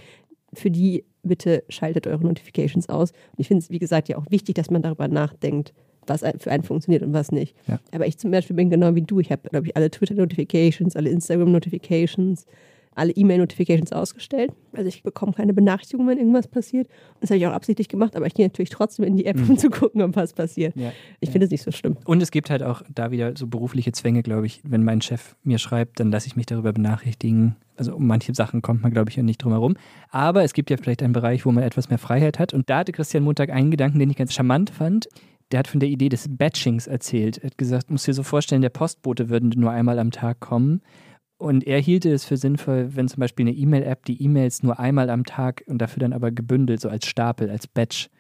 Für 0.55 0.71
die 0.71 1.05
bitte 1.23 1.65
schaltet 1.69 2.07
eure 2.07 2.25
Notifications 2.25 2.89
aus. 2.89 3.11
Und 3.11 3.39
ich 3.39 3.49
finde 3.49 3.63
es, 3.63 3.71
wie 3.71 3.79
gesagt, 3.79 4.09
ja 4.09 4.19
auch 4.19 4.27
wichtig, 4.31 4.55
dass 4.55 4.71
man 4.71 4.83
darüber 4.83 5.09
nachdenkt, 5.09 5.73
was 6.07 6.23
für 6.39 6.51
einen 6.51 6.63
funktioniert 6.63 7.03
und 7.03 7.13
was 7.13 7.31
nicht. 7.33 7.55
Ja. 7.69 7.79
Aber 7.93 8.07
ich 8.07 8.19
zum 8.19 8.31
Beispiel 8.31 8.57
bin 8.57 8.71
genau 8.71 8.95
wie 8.95 9.03
du. 9.03 9.21
Ich 9.21 9.31
habe, 9.31 9.49
glaube 9.49 9.67
ich, 9.69 9.77
alle 9.77 9.91
Twitter-Notifications, 9.91 10.97
alle 10.97 11.11
Instagram-Notifications, 11.11 12.47
alle 12.95 13.13
E-Mail-Notifications 13.13 13.93
ausgestellt. 13.93 14.53
Also 14.73 14.89
ich 14.89 15.03
bekomme 15.03 15.33
keine 15.33 15.55
Benachrichtigung, 15.55 16.07
wenn 16.09 16.19
irgendwas 16.19 16.47
passiert. 16.49 16.89
Das 17.21 17.31
habe 17.31 17.39
ich 17.39 17.47
auch 17.47 17.53
absichtlich 17.53 17.89
gemacht, 17.89 18.17
aber 18.17 18.27
ich 18.27 18.35
gehe 18.35 18.45
natürlich 18.47 18.71
trotzdem 18.71 19.05
in 19.07 19.17
die 19.17 19.27
App, 19.27 19.37
um 19.49 19.57
zu 19.57 19.71
gucken, 19.71 20.03
ob 20.03 20.15
was 20.17 20.33
passiert. 20.33 20.77
Ja. 20.77 20.93
Ich 21.21 21.29
Ja. 21.29 21.33
finde 21.33 21.47
es 21.47 21.51
nicht 21.51 21.63
so 21.63 21.71
schlimm. 21.71 21.97
Und 22.05 22.23
es 22.23 22.31
gibt 22.31 22.51
halt 22.51 22.63
auch 22.63 22.83
da 22.95 23.11
wieder 23.11 23.33
so 23.37 23.47
berufliche 23.47 23.93
Zwänge, 23.93 24.23
glaube 24.23 24.47
ich. 24.47 24.61
Wenn 24.65 24.85
mein 24.85 25.01
Chef 25.01 25.37
mir 25.43 25.59
schreibt, 25.59 26.01
dann 26.01 26.11
lasse 26.11 26.27
ich 26.27 26.37
mich 26.37 26.47
darüber 26.47 26.73
benachrichtigen. 26.73 27.57
Also 27.77 27.95
um 27.97 28.07
manche 28.07 28.35
Sachen 28.35 28.61
kommt 28.63 28.83
man, 28.83 28.93
glaube 28.93 29.11
ich, 29.11 29.17
nicht 29.17 29.39
drum 29.43 29.53
herum. 29.53 29.75
Aber 30.11 30.45
es 30.45 30.53
gibt 30.53 30.71
ja 30.71 30.77
vielleicht 30.77 31.03
einen 31.03 31.15
Bereich, 31.15 31.47
wo 31.47 31.53
man 31.53 31.65
etwas 31.65 31.89
mehr 31.89 31.99
Freiheit 31.99 32.39
hat. 32.39 32.53
Und 32.55 32.69
da 32.71 32.79
hatte 32.79 32.93
Christian 32.93 33.25
Montag 33.25 33.51
einen 33.51 33.71
Gedanken, 33.71 33.99
den 33.99 34.11
ich 34.11 34.17
ganz 34.17 34.33
charmant 34.35 34.71
fand. 34.71 35.09
Der 35.51 35.59
hat 35.59 35.69
von 35.69 35.81
der 35.81 35.89
Idee 35.91 36.09
des 36.09 36.29
Batchings 36.35 36.87
erzählt. 36.87 37.39
Er 37.39 37.47
hat 37.51 37.59
gesagt, 37.59 37.91
musst 37.91 38.07
dir 38.07 38.15
so 38.15 38.23
vorstellen, 38.23 38.63
der 38.63 38.71
Postbote 38.71 39.29
würde 39.29 39.49
nur 39.59 39.71
einmal 39.71 39.99
am 39.99 40.11
Tag 40.11 40.41
kommen. 40.41 40.81
Und 41.43 41.67
er 41.67 41.81
hielte 41.81 42.13
es 42.13 42.25
für 42.25 42.37
sinnvoll, 42.37 42.91
wenn 42.95 43.09
zum 43.09 43.19
Beispiel 43.19 43.45
eine 43.45 43.57
E-Mail-App 43.57 44.05
die 44.05 44.23
E-Mails 44.23 44.63
nur 44.63 44.79
einmal 44.79 45.11
am 45.11 45.25
Tag 45.25 45.65
und 45.67 45.79
dafür 45.79 45.99
dann 45.99 46.13
aber 46.13 46.31
gebündelt, 46.31 46.81
so 46.81 46.89
als 46.89 47.05
Stapel, 47.05 47.51
als 47.51 47.67
Batch 47.67 48.11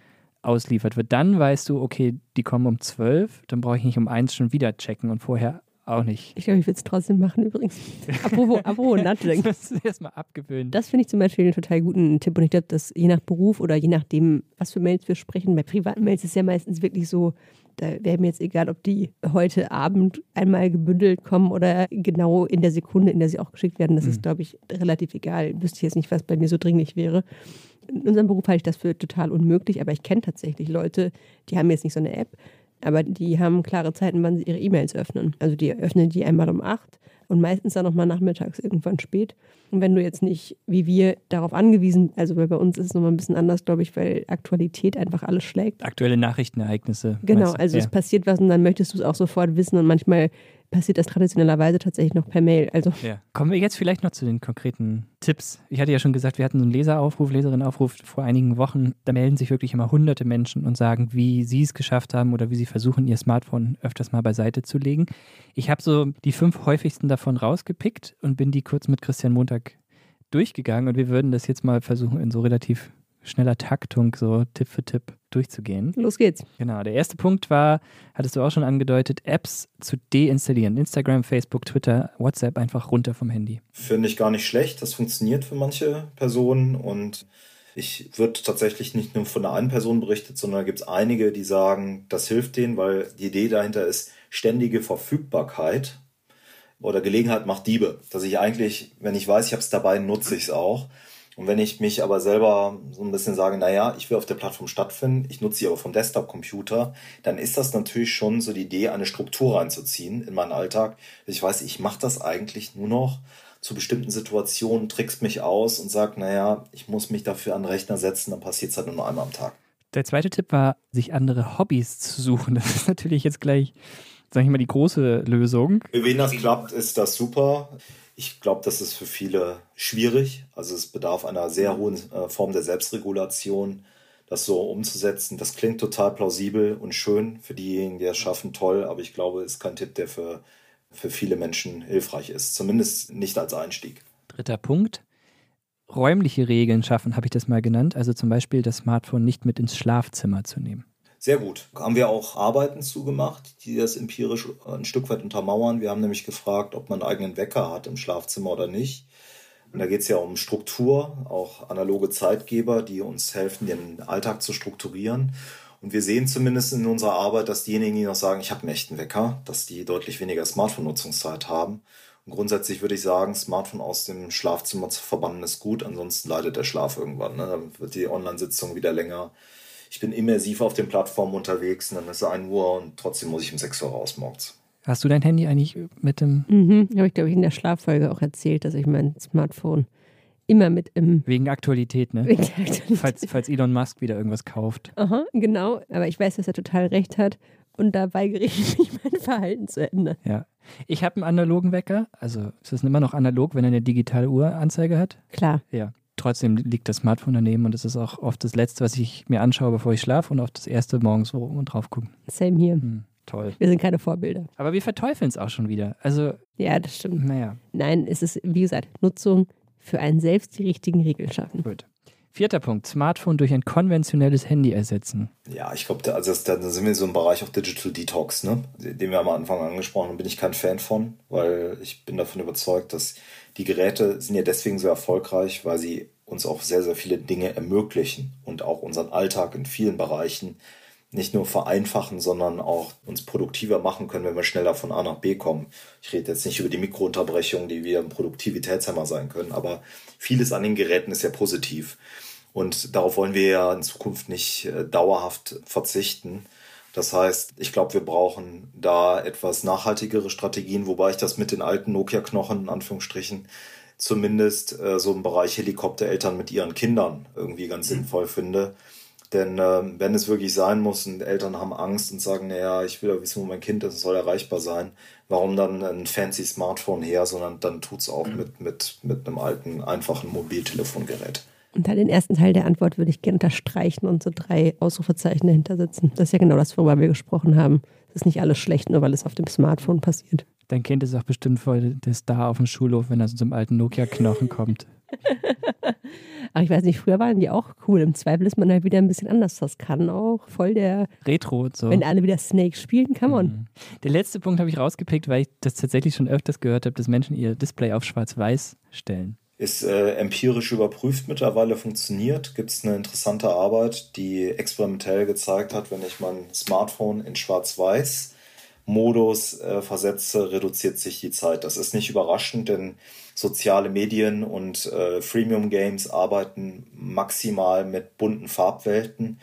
ausliefert 0.43 0.97
wird. 0.97 1.13
Dann 1.13 1.39
weißt 1.39 1.69
du, 1.69 1.81
okay, 1.81 2.17
die 2.37 2.43
kommen 2.43 2.67
um 2.67 2.81
12, 2.81 3.43
dann 3.47 3.61
brauche 3.61 3.77
ich 3.77 3.85
nicht 3.85 3.97
um 3.97 4.09
eins 4.09 4.35
schon 4.35 4.53
wieder 4.53 4.77
checken 4.77 5.09
und 5.09 5.21
vorher 5.21 5.63
auch 5.85 6.03
nicht. 6.03 6.33
Ich 6.37 6.47
glaube, 6.47 6.59
ich 6.59 6.67
würde 6.67 6.79
es 6.79 6.83
trotzdem 6.83 7.21
machen 7.21 7.45
übrigens. 7.45 7.79
apropos, 8.25 8.65
apropos 8.65 9.01
Nudging. 9.01 9.45
Das 9.45 9.71
ist 9.71 9.85
erstmal 9.85 10.13
abgewöhnen. 10.17 10.73
Das 10.73 10.91
finde 10.91 11.03
ich 11.03 11.09
zum 11.09 11.21
Beispiel 11.21 11.45
einen 11.45 11.55
total 11.55 11.81
guten 11.81 12.19
Tipp. 12.19 12.37
Und 12.37 12.43
ich 12.43 12.51
glaube, 12.51 12.67
dass 12.67 12.93
je 12.97 13.07
nach 13.07 13.21
Beruf 13.21 13.61
oder 13.61 13.77
je 13.77 13.87
nachdem, 13.89 14.43
was 14.59 14.73
für 14.73 14.81
Mails 14.81 15.07
wir 15.07 15.15
sprechen, 15.15 15.55
bei 15.55 15.63
privaten 15.63 16.03
Mails 16.03 16.25
ist 16.25 16.31
es 16.31 16.35
ja 16.35 16.43
meistens 16.43 16.83
wirklich 16.83 17.09
so, 17.09 17.35
da 17.77 17.93
wäre 18.03 18.19
mir 18.19 18.29
jetzt 18.29 18.41
egal, 18.41 18.69
ob 18.69 18.83
die 18.83 19.11
heute 19.33 19.71
Abend 19.71 20.23
einmal 20.35 20.71
gebündelt 20.71 21.25
kommen 21.25 21.51
oder 21.51 21.87
genau 21.91 22.45
in 22.47 22.61
der 22.61 22.71
Sekunde, 22.71 23.13
in 23.13 23.19
der 23.19 23.29
sie 23.29 23.39
auch 23.39 23.53
geschickt 23.53 23.79
werden. 23.79 23.97
Das 23.97 24.05
Mhm. 24.05 24.11
ist, 24.13 24.23
glaube 24.23 24.43
ich, 24.43 24.59
relativ 24.71 25.15
egal. 25.15 25.55
Wüsste 25.61 25.79
ich 25.79 25.83
jetzt 25.83 25.97
nicht, 25.97 26.11
was 26.11 26.23
bei 26.23 26.37
mir 26.37 26.49
so 26.49 26.59
dringlich 26.59 26.97
wäre. 26.97 27.25
In 27.89 28.03
unserem 28.03 28.29
Beruf 28.29 28.47
halte 28.47 28.57
ich 28.59 28.63
das 28.63 28.77
für 28.77 28.97
total 28.97 29.31
unmöglich, 29.33 29.81
aber 29.81 29.93
ich 29.93 30.03
kenne 30.03 30.21
tatsächlich 30.21 30.69
Leute, 30.69 31.11
die 31.49 31.59
haben 31.59 31.71
jetzt 31.71 31.85
nicht 31.85 31.93
so 31.95 32.01
eine 32.01 32.17
App, 32.17 32.29
aber 32.85 33.03
die 33.03 33.39
haben 33.39 33.63
klare 33.63 33.93
Zeiten, 33.93 34.23
wann 34.23 34.37
sie 34.37 34.45
ihre 34.45 34.59
E-Mails 34.59 34.95
öffnen. 34.95 35.35
Also 35.39 35.57
die 35.57 35.75
öffnen 35.75 36.09
die 36.09 36.25
einmal 36.25 36.49
um 36.49 36.61
acht 36.61 36.99
und 37.29 37.41
meistens 37.41 37.75
dann 37.75 37.85
nochmal 37.85 38.07
nachmittags 38.07 38.59
irgendwann 38.59 38.99
spät. 38.99 39.35
Und 39.71 39.81
wenn 39.81 39.95
du 39.95 40.03
jetzt 40.03 40.23
nicht, 40.23 40.57
wie 40.67 40.85
wir, 40.85 41.17
darauf 41.31 41.55
angewiesen, 41.55 42.13
also 42.17 42.37
weil 42.37 42.47
bei 42.47 42.57
uns 42.57 42.77
ist 42.77 42.87
es 42.87 42.95
nochmal 42.95 43.11
ein 43.11 43.17
bisschen 43.17 43.37
anders, 43.37 43.65
glaube 43.65 43.81
ich, 43.81 43.97
weil 43.97 44.25
Aktualität 44.29 44.99
einfach 44.99 45.23
alles 45.23 45.45
schlägt. 45.45 45.83
Aktuelle 45.83 46.19
Nachrichtenereignisse. 46.19 47.19
Genau, 47.23 47.53
also 47.53 47.79
ja. 47.79 47.83
es 47.83 47.89
passiert 47.89 48.27
was 48.27 48.39
und 48.39 48.49
dann 48.49 48.63
möchtest 48.63 48.93
du 48.93 48.99
es 48.99 49.05
auch 49.05 49.15
sofort 49.15 49.57
wissen 49.57 49.79
und 49.79 49.87
manchmal 49.87 50.31
passiert 50.73 50.99
das 50.99 51.07
traditionellerweise 51.07 51.79
tatsächlich 51.79 52.15
noch 52.15 52.29
per 52.29 52.41
Mail. 52.41 52.69
Also 52.73 52.93
Ja. 53.03 53.21
Kommen 53.33 53.53
wir 53.53 53.59
jetzt 53.59 53.77
vielleicht 53.77 54.03
noch 54.03 54.11
zu 54.11 54.25
den 54.25 54.41
konkreten 54.41 55.07
Tipps. 55.21 55.61
Ich 55.69 55.81
hatte 55.81 55.93
ja 55.93 56.01
schon 56.01 56.13
gesagt, 56.13 56.39
wir 56.39 56.45
hatten 56.45 56.59
so 56.59 56.65
einen 56.65 56.73
Leseraufruf, 56.73 57.31
Leserinnenaufruf 57.31 57.95
vor 58.03 58.25
einigen 58.25 58.57
Wochen. 58.57 58.93
Da 59.05 59.13
melden 59.13 59.37
sich 59.37 59.51
wirklich 59.51 59.73
immer 59.73 59.93
hunderte 59.93 60.25
Menschen 60.25 60.67
und 60.67 60.77
sagen, 60.77 61.11
wie 61.13 61.45
sie 61.45 61.63
es 61.63 61.75
geschafft 61.75 62.15
haben 62.15 62.33
oder 62.33 62.51
wie 62.51 62.57
sie 62.57 62.67
versuchen, 62.67 63.07
ihr 63.07 63.17
Smartphone 63.17 63.79
öfters 63.83 64.11
mal 64.11 64.23
beiseite 64.23 64.63
zu 64.63 64.79
legen. 64.79 65.07
Ich 65.55 65.71
habe 65.71 65.83
so 65.83 66.07
die 66.25 66.33
fünf 66.33 66.67
häufigsten 66.67 67.07
davon 67.07 67.37
rausgepickt 67.37 68.17
und 68.23 68.37
bin 68.37 68.51
die 68.51 68.63
kurz 68.63 68.89
mit 68.89 69.03
Christian 69.03 69.33
Montag 69.33 69.79
durchgegangen 70.33 70.89
und 70.89 70.97
wir 70.97 71.09
würden 71.09 71.31
das 71.31 71.47
jetzt 71.47 71.63
mal 71.63 71.81
versuchen, 71.81 72.19
in 72.19 72.31
so 72.31 72.41
relativ 72.41 72.91
schneller 73.23 73.57
Taktung, 73.57 74.15
so 74.17 74.45
Tipp 74.55 74.69
für 74.69 74.83
Tipp 74.83 75.15
durchzugehen. 75.31 75.93
los 75.97 76.19
geht's. 76.19 76.45
Genau, 76.59 76.83
der 76.83 76.93
erste 76.93 77.17
Punkt 77.17 77.51
war, 77.51 77.81
hattest 78.15 78.37
du 78.37 78.43
auch 78.43 78.51
schon 78.51 78.65
angedeutet, 78.65 79.21
Apps 79.25 79.69
zu 79.81 79.97
deinstallieren. 80.13 80.77
Instagram, 80.77 81.25
Facebook, 81.25 81.65
Twitter, 81.65 82.11
WhatsApp 82.19 82.59
einfach 82.59 82.91
runter 82.91 83.15
vom 83.15 83.31
Handy. 83.31 83.61
Finde 83.71 84.09
ich 84.09 84.17
gar 84.17 84.31
nicht 84.31 84.47
schlecht. 84.47 84.83
Das 84.83 84.95
funktioniert 84.95 85.45
für 85.45 85.55
manche 85.55 86.09
Personen 86.17 86.75
und 86.75 87.27
ich 87.75 88.11
wird 88.19 88.45
tatsächlich 88.45 88.95
nicht 88.95 89.15
nur 89.15 89.25
von 89.25 89.43
der 89.43 89.53
einen 89.53 89.69
Person 89.69 90.01
berichtet, 90.01 90.37
sondern 90.37 90.61
da 90.61 90.65
gibt 90.65 90.81
es 90.81 90.89
einige, 90.89 91.33
die 91.33 91.45
sagen, 91.45 92.05
das 92.09 92.29
hilft 92.29 92.57
denen, 92.57 92.77
weil 92.77 93.09
die 93.19 93.27
Idee 93.27 93.49
dahinter 93.49 93.87
ist 93.87 94.11
ständige 94.29 94.83
Verfügbarkeit 94.83 95.99
oder 96.81 97.01
Gelegenheit 97.01 97.47
macht 97.47 97.67
Diebe. 97.67 98.01
Dass 98.11 98.25
ich 98.25 98.39
eigentlich, 98.39 98.93
wenn 99.01 99.15
ich 99.15 99.27
weiß, 99.27 99.47
ich 99.47 99.53
habe 99.53 99.61
es 99.61 99.71
dabei, 99.71 99.99
nutze 99.99 100.37
ich 100.37 100.45
es 100.45 100.51
auch. 100.51 100.89
Und 101.37 101.47
wenn 101.47 101.59
ich 101.59 101.81
mich 101.81 102.03
aber 102.03 102.21
selber 102.21 102.79
so 102.91 103.03
ein 103.03 103.11
bisschen 103.11 103.35
sage, 103.35 103.57
naja, 103.57 103.95
ich 103.97 104.11
will 104.11 104.19
auf 104.19 104.27
der 104.27 104.35
Plattform 104.35 104.69
stattfinden, 104.69 105.27
ich 105.31 105.41
nutze 105.41 105.61
sie 105.61 105.67
aber 105.67 105.79
vom 105.79 105.93
Desktop-Computer, 105.93 106.95
dann 107.23 107.39
ist 107.39 107.57
das 107.57 107.73
natürlich 107.73 108.15
schon 108.15 108.41
so 108.41 108.53
die 108.53 108.63
Idee, 108.63 108.91
eine 108.91 109.07
Struktur 109.07 109.59
reinzuziehen 109.59 110.27
in 110.27 110.35
meinen 110.35 110.53
Alltag. 110.53 110.97
Ich 111.27 111.43
weiß, 111.43 111.63
ich 111.63 111.79
mache 111.79 111.99
das 112.01 112.21
eigentlich 112.21 112.75
nur 112.75 112.89
noch 112.89 113.21
zu 113.63 113.75
bestimmten 113.75 114.11
Situationen, 114.11 114.89
trickst 114.89 115.23
mich 115.23 115.41
aus 115.41 115.79
und 115.79 115.91
sag, 115.91 116.19
naja, 116.19 116.65
ich 116.73 116.89
muss 116.89 117.11
mich 117.11 117.23
dafür 117.23 117.55
an 117.55 117.63
den 117.63 117.71
Rechner 117.71 117.97
setzen, 117.97 118.33
dann 118.33 118.41
passiert 118.41 118.73
es 118.73 118.77
halt 118.77 118.89
nur 118.89 118.97
noch 118.97 119.07
einmal 119.07 119.25
am 119.25 119.33
Tag. 119.33 119.55
Der 119.95 120.05
zweite 120.05 120.31
Tipp 120.31 120.53
war, 120.53 120.77
sich 120.91 121.15
andere 121.15 121.59
Hobbys 121.59 121.99
zu 121.99 122.21
suchen. 122.21 122.55
Das 122.55 122.75
ist 122.75 122.89
natürlich 122.89 123.25
jetzt 123.25 123.41
gleich, 123.41 123.73
sag 124.31 124.43
ich 124.43 124.51
mal, 124.51 124.59
die 124.59 124.67
große 124.67 125.19
Lösung. 125.27 125.85
Für 125.93 126.05
wen 126.05 126.19
das 126.19 126.33
klappt, 126.33 126.73
ist 126.73 126.99
das 126.99 127.15
super. 127.15 127.69
Ich 128.15 128.41
glaube, 128.41 128.61
das 128.65 128.81
ist 128.81 128.95
für 128.95 129.07
viele 129.07 129.61
schwierig. 129.75 130.45
Also 130.55 130.75
es 130.75 130.87
bedarf 130.87 131.25
einer 131.25 131.49
sehr 131.51 131.77
hohen 131.77 131.97
äh, 132.13 132.29
Form 132.29 132.53
der 132.53 132.63
Selbstregulation, 132.63 133.85
das 134.27 134.45
so 134.45 134.61
umzusetzen. 134.61 135.39
Das 135.39 135.55
klingt 135.57 135.81
total 135.81 136.15
plausibel 136.15 136.75
und 136.75 136.95
schön 136.95 137.39
für 137.41 137.55
diejenigen, 137.55 137.99
die 137.99 138.05
es 138.05 138.19
schaffen, 138.19 138.53
toll. 138.53 138.85
Aber 138.85 139.01
ich 139.01 139.15
glaube, 139.15 139.43
es 139.43 139.55
ist 139.55 139.61
kein 139.61 139.77
Tipp, 139.77 139.95
der 139.95 140.09
für, 140.09 140.43
für 140.91 141.11
viele 141.11 141.37
Menschen 141.37 141.83
hilfreich 141.83 142.31
ist. 142.31 142.55
Zumindest 142.55 143.13
nicht 143.13 143.39
als 143.39 143.55
Einstieg. 143.55 144.03
Dritter 144.29 144.57
Punkt. 144.59 145.03
Räumliche 145.95 146.49
Regeln 146.49 146.83
schaffen, 146.83 147.17
habe 147.17 147.27
ich 147.27 147.31
das 147.31 147.49
mal 147.49 147.61
genannt. 147.61 147.97
Also 147.97 148.15
zum 148.15 148.29
Beispiel 148.29 148.63
das 148.63 148.79
Smartphone 148.79 149.25
nicht 149.25 149.45
mit 149.45 149.59
ins 149.59 149.77
Schlafzimmer 149.77 150.45
zu 150.45 150.61
nehmen. 150.61 150.87
Sehr 151.25 151.39
gut. 151.39 151.69
Haben 151.77 151.95
wir 151.95 152.09
auch 152.09 152.35
Arbeiten 152.35 152.83
zugemacht, 152.83 153.65
die 153.65 153.77
das 153.77 153.97
empirisch 153.97 154.49
ein 154.67 154.85
Stück 154.85 155.09
weit 155.09 155.23
untermauern. 155.23 155.81
Wir 155.81 155.91
haben 155.91 156.01
nämlich 156.01 156.25
gefragt, 156.25 156.75
ob 156.75 156.91
man 156.91 157.01
einen 157.01 157.09
eigenen 157.09 157.37
Wecker 157.37 157.71
hat 157.71 157.87
im 157.87 157.97
Schlafzimmer 157.97 158.51
oder 158.51 158.67
nicht. 158.67 159.07
Und 159.73 159.79
da 159.79 159.87
geht 159.87 160.01
es 160.01 160.09
ja 160.09 160.17
um 160.17 160.37
Struktur, 160.37 161.17
auch 161.31 161.71
analoge 161.71 162.11
Zeitgeber, 162.11 162.83
die 162.83 163.03
uns 163.03 163.37
helfen, 163.37 163.69
den 163.69 164.03
Alltag 164.03 164.43
zu 164.43 164.53
strukturieren. 164.53 165.33
Und 165.81 165.93
wir 165.93 166.03
sehen 166.03 166.27
zumindest 166.27 166.73
in 166.73 166.87
unserer 166.87 167.13
Arbeit, 167.13 167.49
dass 167.49 167.63
diejenigen, 167.63 167.95
die 167.95 168.03
noch 168.03 168.17
sagen, 168.17 168.41
ich 168.41 168.51
habe 168.51 168.63
einen 168.63 168.73
echten 168.73 168.99
Wecker, 168.99 169.43
dass 169.45 169.65
die 169.65 169.85
deutlich 169.85 170.19
weniger 170.19 170.45
Smartphone-Nutzungszeit 170.45 171.49
haben. 171.49 171.83
Und 172.27 172.33
grundsätzlich 172.33 172.83
würde 172.83 172.97
ich 172.97 173.03
sagen, 173.03 173.37
Smartphone 173.37 173.81
aus 173.81 174.07
dem 174.07 174.33
Schlafzimmer 174.33 174.89
zu 174.89 175.01
verbannen 175.01 175.45
ist 175.45 175.61
gut, 175.61 175.85
ansonsten 175.85 176.31
leidet 176.31 176.57
der 176.57 176.65
Schlaf 176.65 176.97
irgendwann. 176.97 177.37
Ne? 177.37 177.47
Dann 177.47 177.79
wird 177.79 177.95
die 177.95 178.09
Online-Sitzung 178.09 178.75
wieder 178.75 178.93
länger. 178.93 179.31
Ich 179.93 180.01
bin 180.01 180.11
immersiv 180.11 180.63
auf 180.63 180.73
den 180.73 180.89
Plattformen 180.89 181.35
unterwegs 181.35 181.93
und 181.93 181.97
dann 182.01 182.09
ist 182.09 182.23
es 182.23 182.25
1 182.25 182.49
Uhr 182.49 182.81
und 182.81 182.97
trotzdem 182.97 183.29
muss 183.29 183.43
ich 183.43 183.53
um 183.53 183.59
6 183.59 183.83
Uhr 183.83 183.91
raus 183.91 184.17
morgens. 184.17 184.59
Hast 184.85 185.05
du 185.05 185.09
dein 185.09 185.21
Handy 185.21 185.47
eigentlich 185.47 185.77
mit 186.01 186.23
dem. 186.23 186.47
Mhm, 186.49 186.89
habe 186.97 187.09
ich, 187.09 187.13
glaube 187.13 187.29
ich, 187.29 187.37
in 187.37 187.43
der 187.43 187.51
Schlaffolge 187.51 188.11
auch 188.11 188.23
erzählt, 188.23 188.65
dass 188.65 188.73
ich 188.73 188.87
mein 188.87 189.15
Smartphone 189.21 189.87
immer 190.47 190.71
mit 190.71 190.91
im. 190.95 191.23
Wegen 191.27 191.47
Aktualität, 191.51 192.15
ne? 192.15 192.25
Wegen 192.25 192.41
Aktualität. 192.43 192.97
Falls, 192.97 193.27
falls 193.29 193.51
Elon 193.51 193.75
Musk 193.75 194.01
wieder 194.01 194.17
irgendwas 194.17 194.47
kauft. 194.47 194.93
Aha, 194.97 195.27
genau. 195.35 195.83
Aber 195.91 196.09
ich 196.09 196.19
weiß, 196.19 196.37
dass 196.37 196.49
er 196.49 196.55
total 196.55 196.87
recht 196.87 197.19
hat. 197.19 197.39
Und 197.77 197.93
da 197.93 198.15
weigere 198.15 198.41
ich 198.41 198.79
mich, 198.79 198.91
mein 199.05 199.21
Verhalten 199.21 199.69
zu 199.69 199.93
ändern. 199.93 200.17
Ja. 200.25 200.47
Ich 200.87 201.05
habe 201.05 201.17
einen 201.17 201.25
analogen 201.25 201.71
Wecker. 201.71 202.09
Also 202.13 202.53
ist 202.63 202.73
das 202.73 202.83
immer 202.83 203.01
noch 203.01 203.13
analog, 203.13 203.55
wenn 203.55 203.65
er 203.65 203.69
eine 203.69 203.83
digitale 203.83 204.31
Uhranzeige 204.31 204.99
hat? 204.99 205.19
Klar. 205.33 205.61
Ja. 205.71 205.93
Trotzdem 206.23 206.57
liegt 206.57 206.89
das 206.89 206.99
Smartphone 206.99 207.35
daneben 207.35 207.65
und 207.65 207.75
es 207.75 207.85
ist 207.85 207.97
auch 207.97 208.17
oft 208.19 208.45
das 208.45 208.55
Letzte, 208.55 208.85
was 208.85 208.97
ich 208.97 209.29
mir 209.29 209.41
anschaue, 209.41 209.73
bevor 209.73 209.93
ich 209.93 210.01
schlafe 210.01 210.33
und 210.33 210.39
oft 210.39 210.57
das 210.57 210.69
Erste 210.69 211.01
morgens, 211.01 211.35
wo 211.35 211.45
und 211.47 211.65
drauf 211.65 211.91
gucken. 211.91 212.11
Same 212.29 212.57
hier. 212.61 212.75
Hm, 212.75 213.03
toll. 213.27 213.53
Wir 213.59 213.67
sind 213.67 213.81
keine 213.81 213.99
Vorbilder. 213.99 214.47
Aber 214.55 214.73
wir 214.73 214.83
verteufeln 214.83 215.29
es 215.29 215.37
auch 215.37 215.49
schon 215.49 215.69
wieder. 215.69 215.97
Also. 216.01 216.35
Ja, 216.57 216.79
das 216.79 216.97
stimmt. 216.97 217.25
Naja. 217.25 217.57
Nein, 217.73 218.07
es 218.07 218.23
ist, 218.23 218.39
wie 218.45 218.61
gesagt, 218.61 218.89
Nutzung 219.03 219.49
für 219.81 219.99
einen 219.99 220.21
selbst 220.21 220.57
die 220.61 220.63
richtigen 220.63 221.03
Regeln 221.03 221.33
schaffen. 221.33 221.65
Gut. 221.65 221.87
Vierter 222.31 222.61
Punkt, 222.61 222.87
Smartphone 222.87 223.37
durch 223.37 223.53
ein 223.53 223.65
konventionelles 223.65 224.49
Handy 224.49 224.73
ersetzen. 224.73 225.29
Ja, 225.53 225.75
ich 225.75 225.87
glaube, 225.87 226.03
da, 226.03 226.13
also 226.13 226.33
da 226.33 226.63
sind 226.63 226.87
wir 226.87 226.95
so 226.95 227.05
im 227.05 227.13
Bereich 227.13 227.43
auch 227.43 227.49
Digital 227.49 227.93
Detox, 227.93 228.45
ne? 228.45 228.63
den 228.79 229.11
wir 229.11 229.19
am 229.19 229.29
Anfang 229.29 229.61
angesprochen 229.61 230.11
haben, 230.11 230.17
bin 230.17 230.27
ich 230.27 230.39
kein 230.39 230.55
Fan 230.55 230.79
von, 230.79 231.19
weil 231.29 231.77
ich 231.83 232.07
bin 232.07 232.17
davon 232.17 232.41
überzeugt, 232.41 232.93
dass 232.93 233.17
die 233.59 233.65
Geräte 233.65 234.21
sind 234.21 234.35
ja 234.35 234.43
deswegen 234.43 234.79
so 234.79 234.89
erfolgreich, 234.89 235.67
weil 235.67 235.79
sie 235.79 236.09
uns 236.33 236.47
auch 236.47 236.63
sehr, 236.63 236.83
sehr 236.83 236.97
viele 236.97 237.19
Dinge 237.19 237.55
ermöglichen 237.55 238.33
und 238.45 238.63
auch 238.63 238.83
unseren 238.83 239.13
Alltag 239.13 239.55
in 239.55 239.67
vielen 239.67 239.97
Bereichen 239.97 240.57
nicht 241.13 241.35
nur 241.35 241.45
vereinfachen, 241.45 242.21
sondern 242.21 242.59
auch 242.59 242.93
uns 243.05 243.23
produktiver 243.23 243.79
machen 243.79 244.09
können, 244.09 244.25
wenn 244.25 244.35
wir 244.35 244.45
schneller 244.45 244.75
von 244.75 244.93
A 244.93 245.03
nach 245.03 245.19
B 245.19 245.35
kommen. 245.35 245.67
Ich 246.01 246.11
rede 246.15 246.33
jetzt 246.33 246.47
nicht 246.47 246.59
über 246.59 246.71
die 246.71 246.79
Mikrounterbrechungen, 246.79 247.69
die 247.69 247.85
wieder 247.85 247.99
ein 247.99 248.09
Produktivitätshammer 248.09 249.05
sein 249.05 249.29
können, 249.29 249.53
aber 249.53 249.83
vieles 250.19 250.53
an 250.53 250.63
den 250.63 250.75
Geräten 250.75 251.13
ist 251.13 251.23
ja 251.23 251.29
positiv. 251.29 251.99
Und 252.55 252.97
darauf 252.97 253.19
wollen 253.19 253.35
wir 253.35 253.49
ja 253.49 253.73
in 253.75 253.83
Zukunft 253.83 254.31
nicht 254.31 254.65
äh, 254.65 254.87
dauerhaft 254.87 255.61
verzichten. 255.67 256.47
Das 256.95 257.13
heißt, 257.13 257.53
ich 257.57 257.73
glaube, 257.73 257.95
wir 257.95 258.05
brauchen 258.05 258.71
da 258.75 259.21
etwas 259.21 259.65
nachhaltigere 259.65 260.31
Strategien, 260.31 260.87
wobei 260.87 261.11
ich 261.11 261.17
das 261.17 261.37
mit 261.37 261.53
den 261.53 261.63
alten 261.63 261.93
Nokia-Knochen 261.93 262.63
in 262.63 262.69
Anführungsstrichen 262.69 263.49
zumindest 264.03 264.79
äh, 264.81 264.99
so 264.99 265.13
im 265.13 265.23
Bereich 265.23 265.59
Helikoptereltern 265.59 266.37
mit 266.37 266.51
ihren 266.51 266.75
Kindern 266.75 267.27
irgendwie 267.37 267.69
ganz 267.69 267.89
mhm. 267.91 267.95
sinnvoll 267.95 268.27
finde 268.27 268.75
denn 269.33 269.59
äh, 269.59 269.83
wenn 269.99 270.15
es 270.15 270.29
wirklich 270.29 270.53
sein 270.53 270.81
muss 270.81 271.07
und 271.07 271.23
Eltern 271.23 271.57
haben 271.57 271.73
Angst 271.73 272.13
und 272.13 272.21
sagen, 272.21 272.49
naja, 272.49 272.85
ich 272.85 273.03
will 273.03 273.11
ja 273.11 273.21
wissen, 273.21 273.43
wo 273.43 273.47
mein 273.47 273.61
Kind 273.61 273.83
ist, 273.85 273.95
es 273.95 274.03
soll 274.03 274.17
erreichbar 274.17 274.61
sein, 274.61 274.91
warum 275.29 275.57
dann 275.57 275.83
ein 275.83 276.07
fancy 276.07 276.45
Smartphone 276.45 277.03
her, 277.03 277.25
sondern 277.27 277.59
dann 277.61 277.81
tut 277.81 278.01
es 278.01 278.11
auch 278.11 278.27
mit, 278.27 278.61
mit, 278.61 278.99
mit 279.03 279.27
einem 279.27 279.39
alten, 279.39 279.83
einfachen 279.83 280.31
Mobiltelefongerät. 280.31 281.45
Und 281.75 281.89
da 281.89 281.95
den 281.95 282.11
ersten 282.11 282.35
Teil 282.35 282.53
der 282.53 282.67
Antwort 282.67 282.99
würde 282.99 283.11
ich 283.11 283.23
gerne 283.23 283.37
unterstreichen 283.37 284.07
und 284.07 284.23
so 284.23 284.31
drei 284.35 284.75
Ausrufezeichen 284.81 285.47
dahinter 285.47 285.79
setzen. 285.79 286.13
Das 286.17 286.29
ist 286.29 286.33
ja 286.33 286.39
genau 286.39 286.57
das, 286.57 286.77
worüber 286.77 287.01
wir 287.01 287.09
gesprochen 287.09 287.57
haben. 287.57 287.81
Es 288.15 288.17
ist 288.17 288.27
nicht 288.27 288.43
alles 288.43 288.59
schlecht, 288.59 288.91
nur 288.91 289.01
weil 289.01 289.15
es 289.15 289.25
auf 289.25 289.35
dem 289.35 289.47
Smartphone 289.47 290.01
passiert. 290.01 290.45
Dein 290.69 290.83
Kind 290.83 291.03
ist 291.03 291.15
auch 291.15 291.23
bestimmt 291.23 291.59
voll 291.59 291.95
der 291.95 292.13
Star 292.13 292.49
auf 292.49 292.59
dem 292.59 292.67
Schulhof, 292.67 293.09
wenn 293.09 293.21
er 293.21 293.29
so 293.29 293.37
zum 293.37 293.55
alten 293.55 293.79
Nokia-Knochen 293.79 294.51
kommt. 294.51 294.87
Ach, 296.55 296.61
ich 296.61 296.69
weiß 296.69 296.83
nicht, 296.85 296.99
früher 296.99 297.19
waren 297.19 297.41
die 297.41 297.49
auch 297.49 297.73
cool. 297.89 298.03
Im 298.03 298.15
Zweifel 298.15 298.47
ist 298.47 298.59
man 298.59 298.71
halt 298.71 298.85
wieder 298.85 298.99
ein 298.99 299.09
bisschen 299.09 299.29
anders. 299.29 299.57
Das 299.57 299.79
kann 299.79 300.11
auch 300.11 300.47
voll 300.49 300.75
der. 300.75 301.07
Retro 301.27 301.63
und 301.63 301.77
so. 301.77 301.89
Wenn 301.89 302.03
alle 302.03 302.23
wieder 302.23 302.37
Snake 302.37 302.77
spielen, 302.77 303.15
kann 303.15 303.31
man. 303.31 303.47
Mhm. 303.47 303.67
Der 304.03 304.11
letzte 304.11 304.41
Punkt 304.41 304.61
habe 304.61 304.69
ich 304.69 304.77
rausgepickt, 304.77 305.29
weil 305.29 305.43
ich 305.43 305.49
das 305.61 305.75
tatsächlich 305.75 306.15
schon 306.15 306.29
öfters 306.29 306.61
gehört 306.61 306.85
habe, 306.85 306.95
dass 306.95 307.09
Menschen 307.09 307.35
ihr 307.37 307.55
Display 307.55 307.93
auf 307.93 308.05
schwarz-weiß 308.05 308.77
stellen. 308.91 309.39
Ist 309.59 309.83
äh, 309.85 310.15
empirisch 310.15 310.73
überprüft 310.73 311.29
mittlerweile 311.29 311.77
funktioniert. 311.77 312.55
Gibt 312.55 312.71
es 312.71 312.85
eine 312.85 312.97
interessante 312.97 313.51
Arbeit, 313.51 314.17
die 314.17 314.49
experimentell 314.51 315.27
gezeigt 315.27 315.73
hat, 315.73 315.91
wenn 315.91 316.03
ich 316.03 316.21
mein 316.21 316.53
Smartphone 316.53 317.21
in 317.25 317.37
schwarz-weiß 317.37 318.35
Modus 318.85 319.61
äh, 319.61 319.81
versetze, 319.81 320.51
reduziert 320.51 320.99
sich 320.99 321.21
die 321.21 321.31
Zeit. 321.31 321.65
Das 321.65 321.77
ist 321.77 321.95
nicht 321.95 322.11
überraschend, 322.11 322.69
denn 322.69 322.97
soziale 323.35 323.89
Medien 323.89 324.43
und 324.45 324.87
äh, 324.87 325.23
Freemium 325.23 325.71
Games 325.71 326.11
arbeiten 326.11 326.87
maximal 326.95 327.85
mit 327.85 328.19
bunten 328.19 328.49
Farbwelten. 328.49 329.41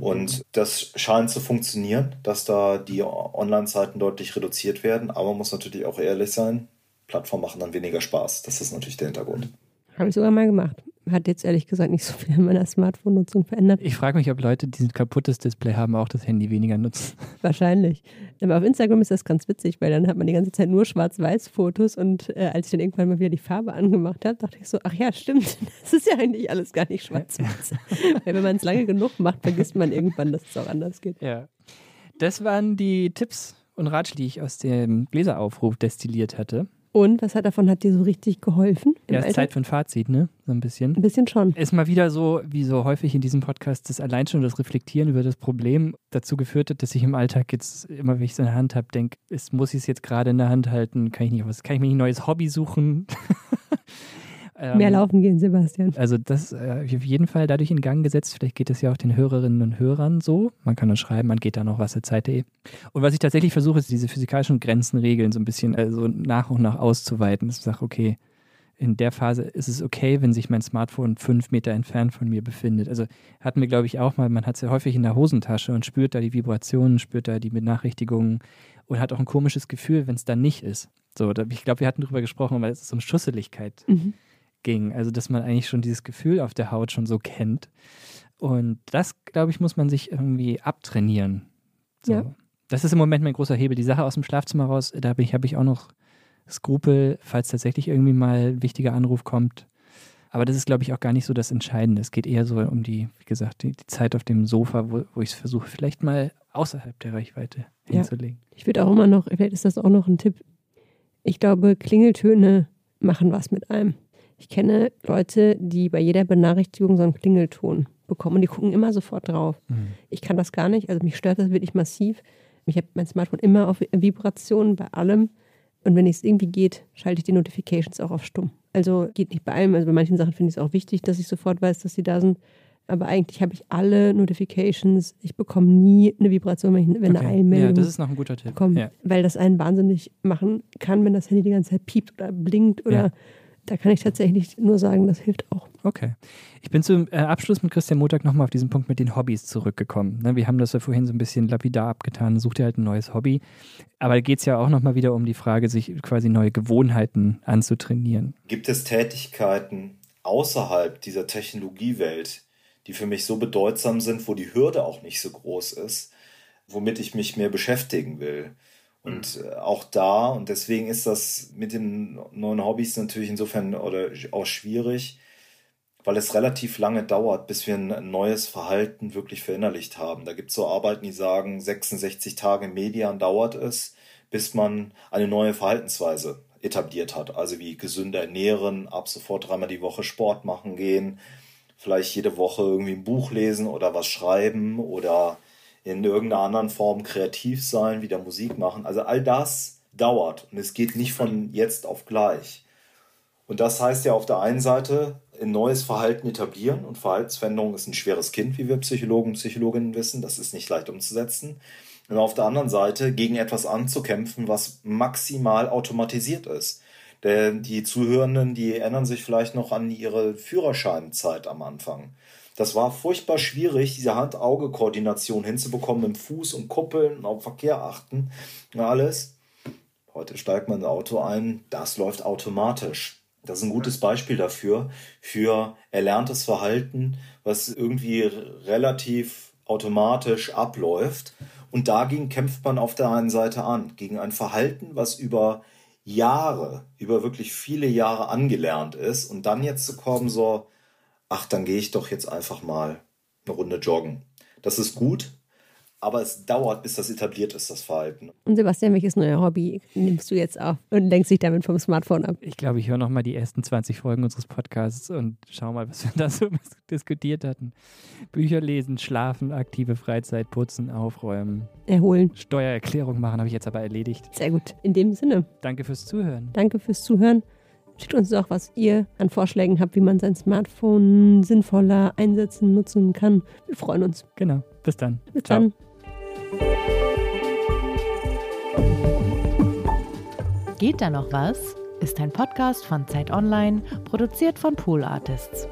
Und 0.00 0.42
das 0.52 0.92
scheint 0.96 1.30
zu 1.30 1.40
funktionieren, 1.40 2.16
dass 2.22 2.44
da 2.44 2.78
die 2.78 3.02
Online-Zeiten 3.02 3.98
deutlich 3.98 4.34
reduziert 4.34 4.82
werden. 4.82 5.10
Aber 5.10 5.28
man 5.28 5.38
muss 5.38 5.52
natürlich 5.52 5.84
auch 5.84 5.98
ehrlich 5.98 6.32
sein, 6.32 6.68
Plattformen 7.12 7.42
machen 7.42 7.60
dann 7.60 7.72
weniger 7.72 8.00
Spaß. 8.00 8.42
Das 8.42 8.60
ist 8.60 8.72
natürlich 8.72 8.96
der 8.96 9.08
Hintergrund. 9.08 9.48
Habe 9.96 10.08
ich 10.08 10.14
sogar 10.14 10.30
mal 10.30 10.46
gemacht 10.46 10.82
hat 11.10 11.26
jetzt 11.26 11.44
ehrlich 11.44 11.66
gesagt 11.66 11.90
nicht 11.90 12.04
so 12.04 12.12
viel 12.14 12.34
an 12.34 12.44
meiner 12.44 12.64
Smartphone-Nutzung 12.64 13.44
verändert. 13.44 13.80
Ich 13.82 13.96
frage 13.96 14.16
mich, 14.16 14.30
ob 14.30 14.40
Leute, 14.40 14.68
die 14.68 14.84
ein 14.84 14.92
kaputtes 14.92 15.38
Display 15.38 15.74
haben, 15.74 15.96
auch 15.96 16.08
das 16.08 16.26
Handy 16.26 16.50
weniger 16.50 16.78
nutzen. 16.78 17.16
Wahrscheinlich. 17.42 18.02
Aber 18.40 18.58
auf 18.58 18.64
Instagram 18.64 19.00
ist 19.00 19.10
das 19.10 19.24
ganz 19.24 19.48
witzig, 19.48 19.80
weil 19.80 19.90
dann 19.90 20.06
hat 20.06 20.16
man 20.16 20.26
die 20.26 20.32
ganze 20.32 20.52
Zeit 20.52 20.68
nur 20.68 20.84
Schwarz-Weiß-Fotos 20.84 21.96
und 21.96 22.34
äh, 22.36 22.50
als 22.52 22.66
ich 22.66 22.70
dann 22.72 22.80
irgendwann 22.80 23.08
mal 23.08 23.18
wieder 23.18 23.30
die 23.30 23.38
Farbe 23.38 23.72
angemacht 23.72 24.24
habe, 24.24 24.36
dachte 24.36 24.58
ich 24.60 24.68
so, 24.68 24.78
ach 24.84 24.92
ja, 24.92 25.12
stimmt, 25.12 25.58
das 25.82 25.92
ist 25.92 26.06
ja 26.06 26.18
eigentlich 26.18 26.50
alles 26.50 26.72
gar 26.72 26.86
nicht 26.88 27.04
schwarz-weiß. 27.04 27.74
weil 28.24 28.34
wenn 28.34 28.42
man 28.42 28.56
es 28.56 28.62
lange 28.62 28.86
genug 28.86 29.18
macht, 29.18 29.42
vergisst 29.42 29.74
man 29.74 29.92
irgendwann, 29.92 30.32
dass 30.32 30.42
es 30.42 30.56
auch 30.56 30.68
anders 30.68 31.00
geht. 31.00 31.20
Ja. 31.20 31.48
Das 32.18 32.44
waren 32.44 32.76
die 32.76 33.10
Tipps 33.10 33.56
und 33.74 33.88
Ratschläge, 33.88 34.22
die 34.22 34.26
ich 34.26 34.42
aus 34.42 34.58
dem 34.58 35.06
Gläseraufruf 35.06 35.76
destilliert 35.76 36.38
hatte. 36.38 36.68
Und 36.92 37.22
was 37.22 37.34
hat 37.34 37.46
davon 37.46 37.70
hat 37.70 37.82
dir 37.82 37.92
so 37.94 38.02
richtig 38.02 38.42
geholfen? 38.42 38.94
Ja, 39.10 39.20
ist 39.20 39.34
Zeit 39.34 39.52
für 39.54 39.60
ein 39.60 39.64
Fazit, 39.64 40.10
ne? 40.10 40.28
So 40.44 40.52
ein 40.52 40.60
bisschen. 40.60 40.94
Ein 40.94 41.00
bisschen 41.00 41.26
schon. 41.26 41.52
Ist 41.52 41.72
mal 41.72 41.86
wieder 41.86 42.10
so, 42.10 42.42
wie 42.44 42.64
so 42.64 42.84
häufig 42.84 43.14
in 43.14 43.22
diesem 43.22 43.40
Podcast, 43.40 43.88
das 43.88 43.98
allein 43.98 44.26
schon 44.26 44.42
das 44.42 44.58
Reflektieren 44.58 45.08
über 45.08 45.22
das 45.22 45.36
Problem 45.36 45.96
dazu 46.10 46.36
geführt 46.36 46.68
hat, 46.68 46.82
dass 46.82 46.94
ich 46.94 47.02
im 47.02 47.14
Alltag 47.14 47.50
jetzt 47.50 47.86
immer, 47.86 48.16
wenn 48.16 48.22
ich 48.22 48.32
es 48.32 48.38
in 48.38 48.44
der 48.44 48.54
Hand 48.54 48.74
habe, 48.74 48.88
denke, 48.92 49.16
muss 49.52 49.72
ich 49.72 49.78
es 49.78 49.86
jetzt 49.86 50.02
gerade 50.02 50.30
in 50.30 50.38
der 50.38 50.50
Hand 50.50 50.70
halten? 50.70 51.12
Kann 51.12 51.26
ich 51.26 51.32
nicht 51.32 51.46
was? 51.46 51.62
Kann 51.62 51.76
ich 51.76 51.80
mir 51.80 51.90
ein 51.90 51.96
neues 51.96 52.26
Hobby 52.26 52.48
suchen? 52.48 53.06
Ähm, 54.62 54.78
Mehr 54.78 54.92
laufen 54.92 55.22
gehen, 55.22 55.40
Sebastian. 55.40 55.92
Also 55.96 56.18
das 56.18 56.52
äh, 56.52 56.84
auf 56.84 57.04
jeden 57.04 57.26
Fall 57.26 57.48
dadurch 57.48 57.72
in 57.72 57.80
Gang 57.80 58.04
gesetzt. 58.04 58.36
Vielleicht 58.38 58.54
geht 58.54 58.70
es 58.70 58.80
ja 58.80 58.92
auch 58.92 58.96
den 58.96 59.16
Hörerinnen 59.16 59.60
und 59.60 59.80
Hörern 59.80 60.20
so. 60.20 60.52
Man 60.62 60.76
kann 60.76 60.88
dann 60.88 60.96
schreiben, 60.96 61.26
man 61.26 61.38
geht 61.38 61.56
da 61.56 61.64
noch 61.64 61.80
was 61.80 61.98
Zeit.de. 62.00 62.44
Und 62.92 63.02
was 63.02 63.12
ich 63.12 63.18
tatsächlich 63.18 63.52
versuche, 63.52 63.80
ist 63.80 63.90
diese 63.90 64.06
physikalischen 64.06 64.60
Grenzen, 64.60 65.00
Regeln 65.00 65.32
so 65.32 65.40
ein 65.40 65.44
bisschen 65.44 65.74
also 65.74 66.06
nach 66.06 66.48
und 66.48 66.62
nach 66.62 66.78
auszuweiten. 66.78 67.48
Dass 67.48 67.58
ich 67.58 67.64
sage, 67.64 67.82
okay, 67.82 68.18
in 68.76 68.96
der 68.96 69.10
Phase 69.10 69.42
ist 69.42 69.66
es 69.66 69.82
okay, 69.82 70.22
wenn 70.22 70.32
sich 70.32 70.48
mein 70.48 70.62
Smartphone 70.62 71.16
fünf 71.16 71.50
Meter 71.50 71.72
entfernt 71.72 72.14
von 72.14 72.28
mir 72.28 72.42
befindet. 72.44 72.88
Also 72.88 73.06
hatten 73.40 73.60
wir, 73.60 73.66
glaube 73.66 73.86
ich, 73.86 73.98
auch 73.98 74.16
mal, 74.16 74.28
man 74.28 74.46
hat 74.46 74.54
es 74.54 74.60
ja 74.60 74.70
häufig 74.70 74.94
in 74.94 75.02
der 75.02 75.16
Hosentasche 75.16 75.72
und 75.72 75.84
spürt 75.84 76.14
da 76.14 76.20
die 76.20 76.32
Vibrationen, 76.32 77.00
spürt 77.00 77.26
da 77.26 77.40
die 77.40 77.50
Benachrichtigungen 77.50 78.38
und 78.86 79.00
hat 79.00 79.12
auch 79.12 79.18
ein 79.18 79.24
komisches 79.24 79.66
Gefühl, 79.66 80.06
wenn 80.06 80.14
es 80.14 80.24
dann 80.24 80.40
nicht 80.40 80.62
ist. 80.62 80.88
So, 81.18 81.32
ich 81.48 81.64
glaube, 81.64 81.80
wir 81.80 81.88
hatten 81.88 82.02
darüber 82.02 82.20
gesprochen, 82.20 82.62
weil 82.62 82.70
es 82.70 82.82
ist 82.82 82.88
so 82.88 82.94
eine 82.94 83.02
Schusseligkeit. 83.02 83.84
Mhm 83.88 84.14
ging. 84.62 84.92
Also, 84.92 85.10
dass 85.10 85.30
man 85.30 85.42
eigentlich 85.42 85.68
schon 85.68 85.82
dieses 85.82 86.02
Gefühl 86.02 86.40
auf 86.40 86.54
der 86.54 86.70
Haut 86.70 86.92
schon 86.92 87.06
so 87.06 87.18
kennt. 87.18 87.70
Und 88.38 88.78
das, 88.86 89.14
glaube 89.24 89.50
ich, 89.50 89.60
muss 89.60 89.76
man 89.76 89.88
sich 89.88 90.10
irgendwie 90.10 90.60
abtrainieren. 90.60 91.42
So. 92.04 92.12
Ja. 92.12 92.34
Das 92.68 92.84
ist 92.84 92.92
im 92.92 92.98
Moment 92.98 93.22
mein 93.22 93.34
großer 93.34 93.54
Hebel. 93.54 93.74
Die 93.74 93.82
Sache 93.82 94.02
aus 94.02 94.14
dem 94.14 94.22
Schlafzimmer 94.22 94.64
raus, 94.64 94.92
da 94.96 95.10
habe 95.10 95.22
ich, 95.22 95.34
hab 95.34 95.44
ich 95.44 95.56
auch 95.56 95.64
noch 95.64 95.88
Skrupel, 96.48 97.18
falls 97.20 97.48
tatsächlich 97.48 97.88
irgendwie 97.88 98.12
mal 98.12 98.54
ein 98.54 98.62
wichtiger 98.62 98.94
Anruf 98.94 99.24
kommt. 99.24 99.68
Aber 100.30 100.46
das 100.46 100.56
ist, 100.56 100.64
glaube 100.64 100.82
ich, 100.82 100.92
auch 100.94 101.00
gar 101.00 101.12
nicht 101.12 101.26
so 101.26 101.34
das 101.34 101.50
Entscheidende. 101.50 102.00
Es 102.00 102.10
geht 102.10 102.26
eher 102.26 102.46
so 102.46 102.56
um 102.56 102.82
die, 102.82 103.08
wie 103.18 103.24
gesagt, 103.26 103.62
die, 103.62 103.72
die 103.72 103.86
Zeit 103.86 104.16
auf 104.16 104.24
dem 104.24 104.46
Sofa, 104.46 104.90
wo, 104.90 105.04
wo 105.14 105.20
ich 105.20 105.30
es 105.30 105.34
versuche, 105.34 105.68
vielleicht 105.68 106.02
mal 106.02 106.32
außerhalb 106.52 106.98
der 107.00 107.12
Reichweite 107.12 107.66
ja. 107.88 107.96
hinzulegen. 107.96 108.38
Ich 108.54 108.66
würde 108.66 108.84
auch 108.84 108.90
immer 108.90 109.06
noch, 109.06 109.26
vielleicht 109.26 109.52
ist 109.52 109.66
das 109.66 109.76
auch 109.76 109.90
noch 109.90 110.08
ein 110.08 110.16
Tipp. 110.16 110.42
Ich 111.22 111.38
glaube, 111.38 111.76
Klingeltöne 111.76 112.66
machen 112.98 113.30
was 113.30 113.50
mit 113.50 113.70
einem. 113.70 113.94
Ich 114.42 114.48
kenne 114.48 114.90
Leute, 115.06 115.56
die 115.60 115.88
bei 115.88 116.00
jeder 116.00 116.24
Benachrichtigung 116.24 116.96
so 116.96 117.04
einen 117.04 117.14
Klingelton 117.14 117.86
bekommen 118.08 118.34
und 118.36 118.42
die 118.42 118.48
gucken 118.48 118.72
immer 118.72 118.92
sofort 118.92 119.28
drauf. 119.28 119.60
Mhm. 119.68 119.86
Ich 120.10 120.20
kann 120.20 120.36
das 120.36 120.50
gar 120.50 120.68
nicht, 120.68 120.90
also 120.90 121.00
mich 121.04 121.16
stört 121.16 121.38
das 121.38 121.50
wirklich 121.50 121.74
massiv. 121.74 122.20
Ich 122.66 122.76
habe 122.76 122.88
mein 122.94 123.06
Smartphone 123.06 123.38
immer 123.38 123.68
auf 123.68 123.80
Vibrationen 123.92 124.74
bei 124.74 124.86
allem 124.90 125.30
und 125.84 125.94
wenn 125.94 126.08
es 126.08 126.24
irgendwie 126.24 126.48
geht, 126.48 126.84
schalte 126.92 127.20
ich 127.20 127.24
die 127.24 127.30
Notifications 127.32 128.00
auch 128.00 128.10
auf 128.10 128.24
stumm. 128.24 128.50
Also 128.72 129.08
geht 129.14 129.30
nicht 129.30 129.44
bei 129.44 129.52
allem, 129.52 129.76
also 129.76 129.86
bei 129.86 129.92
manchen 129.92 130.16
Sachen 130.16 130.32
finde 130.32 130.50
ich 130.50 130.56
es 130.56 130.62
auch 130.62 130.72
wichtig, 130.72 131.02
dass 131.02 131.20
ich 131.20 131.28
sofort 131.28 131.62
weiß, 131.62 131.78
dass 131.78 131.94
sie 131.94 132.02
da 132.02 132.20
sind. 132.20 132.36
Aber 132.88 133.06
eigentlich 133.06 133.40
habe 133.42 133.54
ich 133.54 133.62
alle 133.68 134.12
Notifications. 134.12 135.14
Ich 135.20 135.36
bekomme 135.36 135.68
nie 135.68 136.16
eine 136.18 136.32
Vibration, 136.32 136.74
wenn, 136.74 136.82
ich, 136.82 137.00
wenn 137.00 137.16
Okay. 137.16 137.26
eine 137.26 137.36
Eilmeldung 137.36 137.68
Ja, 137.68 137.72
das 137.74 137.86
ist 137.86 137.98
noch 137.98 138.08
ein 138.08 138.16
guter 138.16 138.36
Tipp. 138.36 138.56
kommt. 138.56 138.76
Ja. 138.76 138.90
Weil 139.04 139.22
das 139.22 139.36
einen 139.36 139.60
wahnsinnig 139.60 140.10
machen 140.24 140.64
kann, 140.80 141.04
wenn 141.04 141.12
das 141.12 141.30
Handy 141.30 141.44
die 141.44 141.50
ganze 141.50 141.70
Zeit 141.70 141.86
piept 141.86 142.12
oder 142.20 142.32
blinkt. 142.32 142.84
Oder 142.84 142.96
Ja. 143.06 143.10
Da 143.66 143.76
kann 143.76 143.92
ich 143.92 144.00
tatsächlich 144.00 144.58
nur 144.58 144.78
sagen, 144.78 145.06
das 145.06 145.18
hilft 145.18 145.44
auch. 145.50 145.68
Okay. 145.84 146.14
Ich 146.62 146.70
bin 146.70 146.82
zum 146.82 147.08
äh, 147.10 147.16
Abschluss 147.16 147.62
mit 147.62 147.72
Christian 147.72 147.98
Montag 147.98 148.24
nochmal 148.24 148.44
auf 148.44 148.50
diesen 148.50 148.70
Punkt 148.70 148.88
mit 148.88 148.98
den 148.98 149.16
Hobbys 149.16 149.46
zurückgekommen. 149.46 150.20
Ne, 150.22 150.36
wir 150.36 150.46
haben 150.46 150.58
das 150.58 150.72
ja 150.72 150.80
vorhin 150.80 151.06
so 151.06 151.12
ein 151.12 151.18
bisschen 151.18 151.48
lapidar 151.48 151.88
abgetan, 151.88 152.38
such 152.38 152.54
dir 152.54 152.64
halt 152.64 152.78
ein 152.78 152.84
neues 152.84 153.14
Hobby. 153.14 153.40
Aber 153.98 154.14
da 154.14 154.20
geht 154.20 154.40
es 154.40 154.44
ja 154.44 154.58
auch 154.58 154.68
nochmal 154.68 154.94
wieder 154.94 155.12
um 155.12 155.24
die 155.24 155.34
Frage, 155.34 155.68
sich 155.68 155.92
quasi 156.02 156.28
neue 156.28 156.50
Gewohnheiten 156.50 157.40
anzutrainieren. 157.44 158.34
Gibt 158.46 158.68
es 158.68 158.84
Tätigkeiten 158.84 159.98
außerhalb 160.22 161.00
dieser 161.00 161.26
Technologiewelt, 161.26 162.42
die 162.86 162.92
für 162.92 163.06
mich 163.06 163.24
so 163.24 163.36
bedeutsam 163.36 164.00
sind, 164.00 164.26
wo 164.26 164.34
die 164.34 164.54
Hürde 164.54 164.84
auch 164.84 165.02
nicht 165.02 165.20
so 165.20 165.30
groß 165.30 165.72
ist, 165.72 166.12
womit 166.66 166.98
ich 166.98 167.14
mich 167.14 167.36
mehr 167.36 167.48
beschäftigen 167.48 168.20
will? 168.20 168.56
Und 169.02 169.40
äh, 169.42 169.54
auch 169.56 169.84
da, 169.84 170.28
und 170.28 170.48
deswegen 170.48 170.86
ist 170.88 171.06
das 171.06 171.50
mit 171.54 171.72
den 171.72 172.20
neuen 172.32 172.64
Hobbys 172.64 172.96
natürlich 172.96 173.30
insofern 173.30 173.74
oder 173.74 174.10
auch 174.30 174.46
schwierig, 174.46 175.18
weil 176.04 176.16
es 176.16 176.34
relativ 176.34 176.78
lange 176.78 177.04
dauert, 177.04 177.46
bis 177.46 177.66
wir 177.66 177.74
ein 177.74 178.10
neues 178.10 178.48
Verhalten 178.48 179.14
wirklich 179.14 179.42
verinnerlicht 179.42 179.98
haben. 179.98 180.24
Da 180.24 180.32
gibt 180.32 180.50
es 180.50 180.56
so 180.56 180.66
Arbeiten, 180.66 181.04
die 181.04 181.12
sagen, 181.12 181.60
66 181.60 182.34
Tage 182.34 182.68
Median 182.68 183.18
dauert 183.18 183.54
es, 183.54 183.94
bis 184.30 184.54
man 184.54 184.92
eine 185.10 185.28
neue 185.28 185.54
Verhaltensweise 185.54 186.44
etabliert 186.60 187.16
hat. 187.16 187.36
Also 187.36 187.58
wie 187.58 187.76
gesünder 187.76 188.20
ernähren, 188.22 188.88
ab 188.88 189.08
sofort 189.08 189.48
dreimal 189.48 189.68
die 189.68 189.80
Woche 189.80 190.02
Sport 190.02 190.44
machen 190.44 190.76
gehen, 190.76 191.18
vielleicht 191.76 192.14
jede 192.14 192.36
Woche 192.36 192.62
irgendwie 192.62 192.92
ein 192.92 193.04
Buch 193.04 193.32
lesen 193.32 193.66
oder 193.66 193.94
was 193.94 194.06
schreiben 194.06 194.78
oder 194.78 195.38
in 195.84 196.04
irgendeiner 196.04 196.42
anderen 196.42 196.70
Form 196.70 197.02
kreativ 197.02 197.64
sein, 197.64 198.02
wieder 198.02 198.18
Musik 198.18 198.58
machen. 198.58 198.86
Also 198.86 199.02
all 199.02 199.22
das 199.22 199.80
dauert 199.92 200.46
und 200.50 200.58
es 200.58 200.74
geht 200.74 200.96
nicht 200.96 201.12
von 201.12 201.52
jetzt 201.52 201.86
auf 201.86 202.06
gleich. 202.06 202.64
Und 203.46 203.60
das 203.60 203.80
heißt 203.80 204.04
ja 204.04 204.12
auf 204.14 204.26
der 204.26 204.40
einen 204.40 204.60
Seite 204.60 205.20
ein 205.40 205.50
neues 205.50 205.82
Verhalten 205.82 206.28
etablieren 206.28 206.84
und 206.84 206.96
Verhaltensveränderung 206.96 207.74
ist 207.74 207.88
ein 207.88 207.94
schweres 207.94 208.32
Kind, 208.32 208.56
wie 208.58 208.68
wir 208.68 208.76
Psychologen 208.78 209.30
und 209.30 209.36
Psychologinnen 209.36 209.94
wissen. 209.94 210.22
Das 210.22 210.38
ist 210.38 210.54
nicht 210.54 210.68
leicht 210.68 210.88
umzusetzen. 210.88 211.60
Und 212.08 212.18
auf 212.18 212.34
der 212.34 212.44
anderen 212.44 212.68
Seite 212.68 213.12
gegen 213.12 213.36
etwas 213.36 213.66
anzukämpfen, 213.66 214.48
was 214.48 214.80
maximal 214.84 215.68
automatisiert 215.68 216.46
ist. 216.46 216.82
Denn 217.24 217.62
die 217.62 217.82
Zuhörenden, 217.84 218.54
die 218.54 218.76
erinnern 218.76 219.06
sich 219.06 219.24
vielleicht 219.24 219.54
noch 219.54 219.70
an 219.72 219.90
ihre 219.90 220.34
Führerscheinzeit 220.34 221.46
am 221.46 221.62
Anfang. 221.62 222.10
Das 222.56 222.74
war 222.74 222.92
furchtbar 222.92 223.38
schwierig, 223.38 223.94
diese 223.94 224.14
Hand-Auge-Koordination 224.14 225.44
hinzubekommen 225.44 226.04
im 226.04 226.14
Fuß 226.14 226.54
und 226.54 226.68
Kuppeln 226.68 227.18
und 227.18 227.24
auf 227.24 227.42
Verkehr 227.42 227.82
achten 227.82 228.30
und 228.74 228.80
alles. 228.80 229.36
Heute 230.14 230.36
steigt 230.36 230.68
man 230.68 230.80
in 230.80 230.84
ein 230.84 230.90
Auto 230.90 231.20
ein, 231.20 231.64
das 231.70 231.96
läuft 231.96 232.24
automatisch. 232.24 233.22
Das 233.44 233.58
ist 233.58 233.64
ein 233.64 233.70
gutes 233.70 233.98
Beispiel 233.98 234.36
dafür, 234.36 234.90
für 235.20 235.76
erlerntes 235.90 236.44
Verhalten, 236.44 237.16
was 237.42 237.68
irgendwie 237.68 238.22
relativ 238.22 239.52
automatisch 239.64 240.54
abläuft. 240.54 241.32
Und 241.70 241.88
dagegen 241.88 242.28
kämpft 242.28 242.62
man 242.64 242.78
auf 242.78 242.94
der 242.94 243.10
einen 243.10 243.30
Seite 243.30 243.64
an, 243.64 243.96
gegen 243.96 244.18
ein 244.18 244.30
Verhalten, 244.30 244.90
was 244.92 245.18
über 245.18 245.62
Jahre, 246.04 246.84
über 246.98 247.22
wirklich 247.22 247.52
viele 247.52 247.86
Jahre 247.86 248.28
angelernt 248.28 248.94
ist. 248.94 249.30
Und 249.30 249.46
dann 249.46 249.62
jetzt 249.62 249.86
zu 249.86 249.96
kommen, 249.96 250.28
so, 250.28 250.68
ach, 251.32 251.46
dann 251.46 251.64
gehe 251.64 251.78
ich 251.78 251.90
doch 251.90 252.10
jetzt 252.10 252.26
einfach 252.26 252.62
mal 252.62 253.00
eine 253.46 253.56
Runde 253.56 253.76
joggen. 253.76 254.22
Das 254.60 254.78
ist 254.78 254.94
gut, 254.94 255.32
aber 255.98 256.20
es 256.20 256.44
dauert, 256.44 256.82
bis 256.82 256.96
das 256.96 257.08
etabliert 257.08 257.54
ist, 257.54 257.70
das 257.70 257.80
Verhalten. 257.80 258.30
Und 258.44 258.56
Sebastian, 258.56 258.92
welches 258.92 259.16
neue 259.16 259.40
Hobby 259.40 259.80
nimmst 259.94 260.30
du 260.30 260.34
jetzt 260.34 260.60
auf 260.60 260.76
und 260.90 261.08
lenkst 261.08 261.30
dich 261.30 261.38
damit 261.38 261.64
vom 261.64 261.78
Smartphone 261.78 262.26
ab? 262.26 262.36
Ich 262.40 262.56
glaube, 262.58 262.80
ich 262.80 262.88
höre 262.88 262.98
nochmal 262.98 263.22
die 263.22 263.34
ersten 263.34 263.62
20 263.62 263.98
Folgen 264.00 264.24
unseres 264.24 264.46
Podcasts 264.46 265.08
und 265.10 265.38
schau 265.48 265.72
mal, 265.72 265.88
was 265.88 266.04
wir 266.04 266.12
da 266.16 266.28
so 266.28 266.48
diskutiert 266.90 267.44
hatten. 267.44 267.72
Bücher 268.30 268.60
lesen, 268.60 268.98
schlafen, 268.98 269.52
aktive 269.52 269.96
Freizeit, 269.96 270.50
putzen, 270.50 270.90
aufräumen, 270.90 271.66
Erholen. 271.86 272.30
Steuererklärung 272.34 273.18
machen, 273.20 273.38
habe 273.38 273.46
ich 273.48 273.54
jetzt 273.54 273.66
aber 273.66 273.80
erledigt. 273.80 274.26
Sehr 274.34 274.50
gut. 274.50 274.74
In 274.82 274.92
dem 274.92 275.14
Sinne, 275.14 275.46
Danke 275.62 275.84
fürs 275.84 276.04
Zuhören. 276.04 276.50
danke 276.52 276.78
fürs 276.78 277.02
Zuhören. 277.02 277.42
Schickt 278.02 278.14
uns 278.14 278.30
doch, 278.30 278.50
was 278.50 278.72
ihr 278.74 279.06
an 279.18 279.30
Vorschlägen 279.30 279.78
habt, 279.78 279.94
wie 279.94 280.00
man 280.00 280.18
sein 280.18 280.34
Smartphone 280.34 281.44
sinnvoller 281.44 282.12
einsetzen, 282.16 282.74
nutzen 282.74 283.12
kann. 283.12 283.42
Wir 283.68 283.76
freuen 283.76 284.02
uns. 284.02 284.24
Genau. 284.34 284.64
Bis 284.82 284.96
dann. 284.96 285.20
Bis 285.32 285.44
Ciao. 285.44 285.60
dann. 285.60 285.72
Geht 290.80 291.00
da 291.00 291.10
noch 291.10 291.32
was? 291.32 291.76
Ist 292.00 292.18
ein 292.18 292.32
Podcast 292.32 292.84
von 292.84 293.06
Zeit 293.06 293.30
Online, 293.30 293.82
produziert 294.04 294.58
von 294.58 294.74
Pool 294.74 295.04
Artists. 295.04 295.68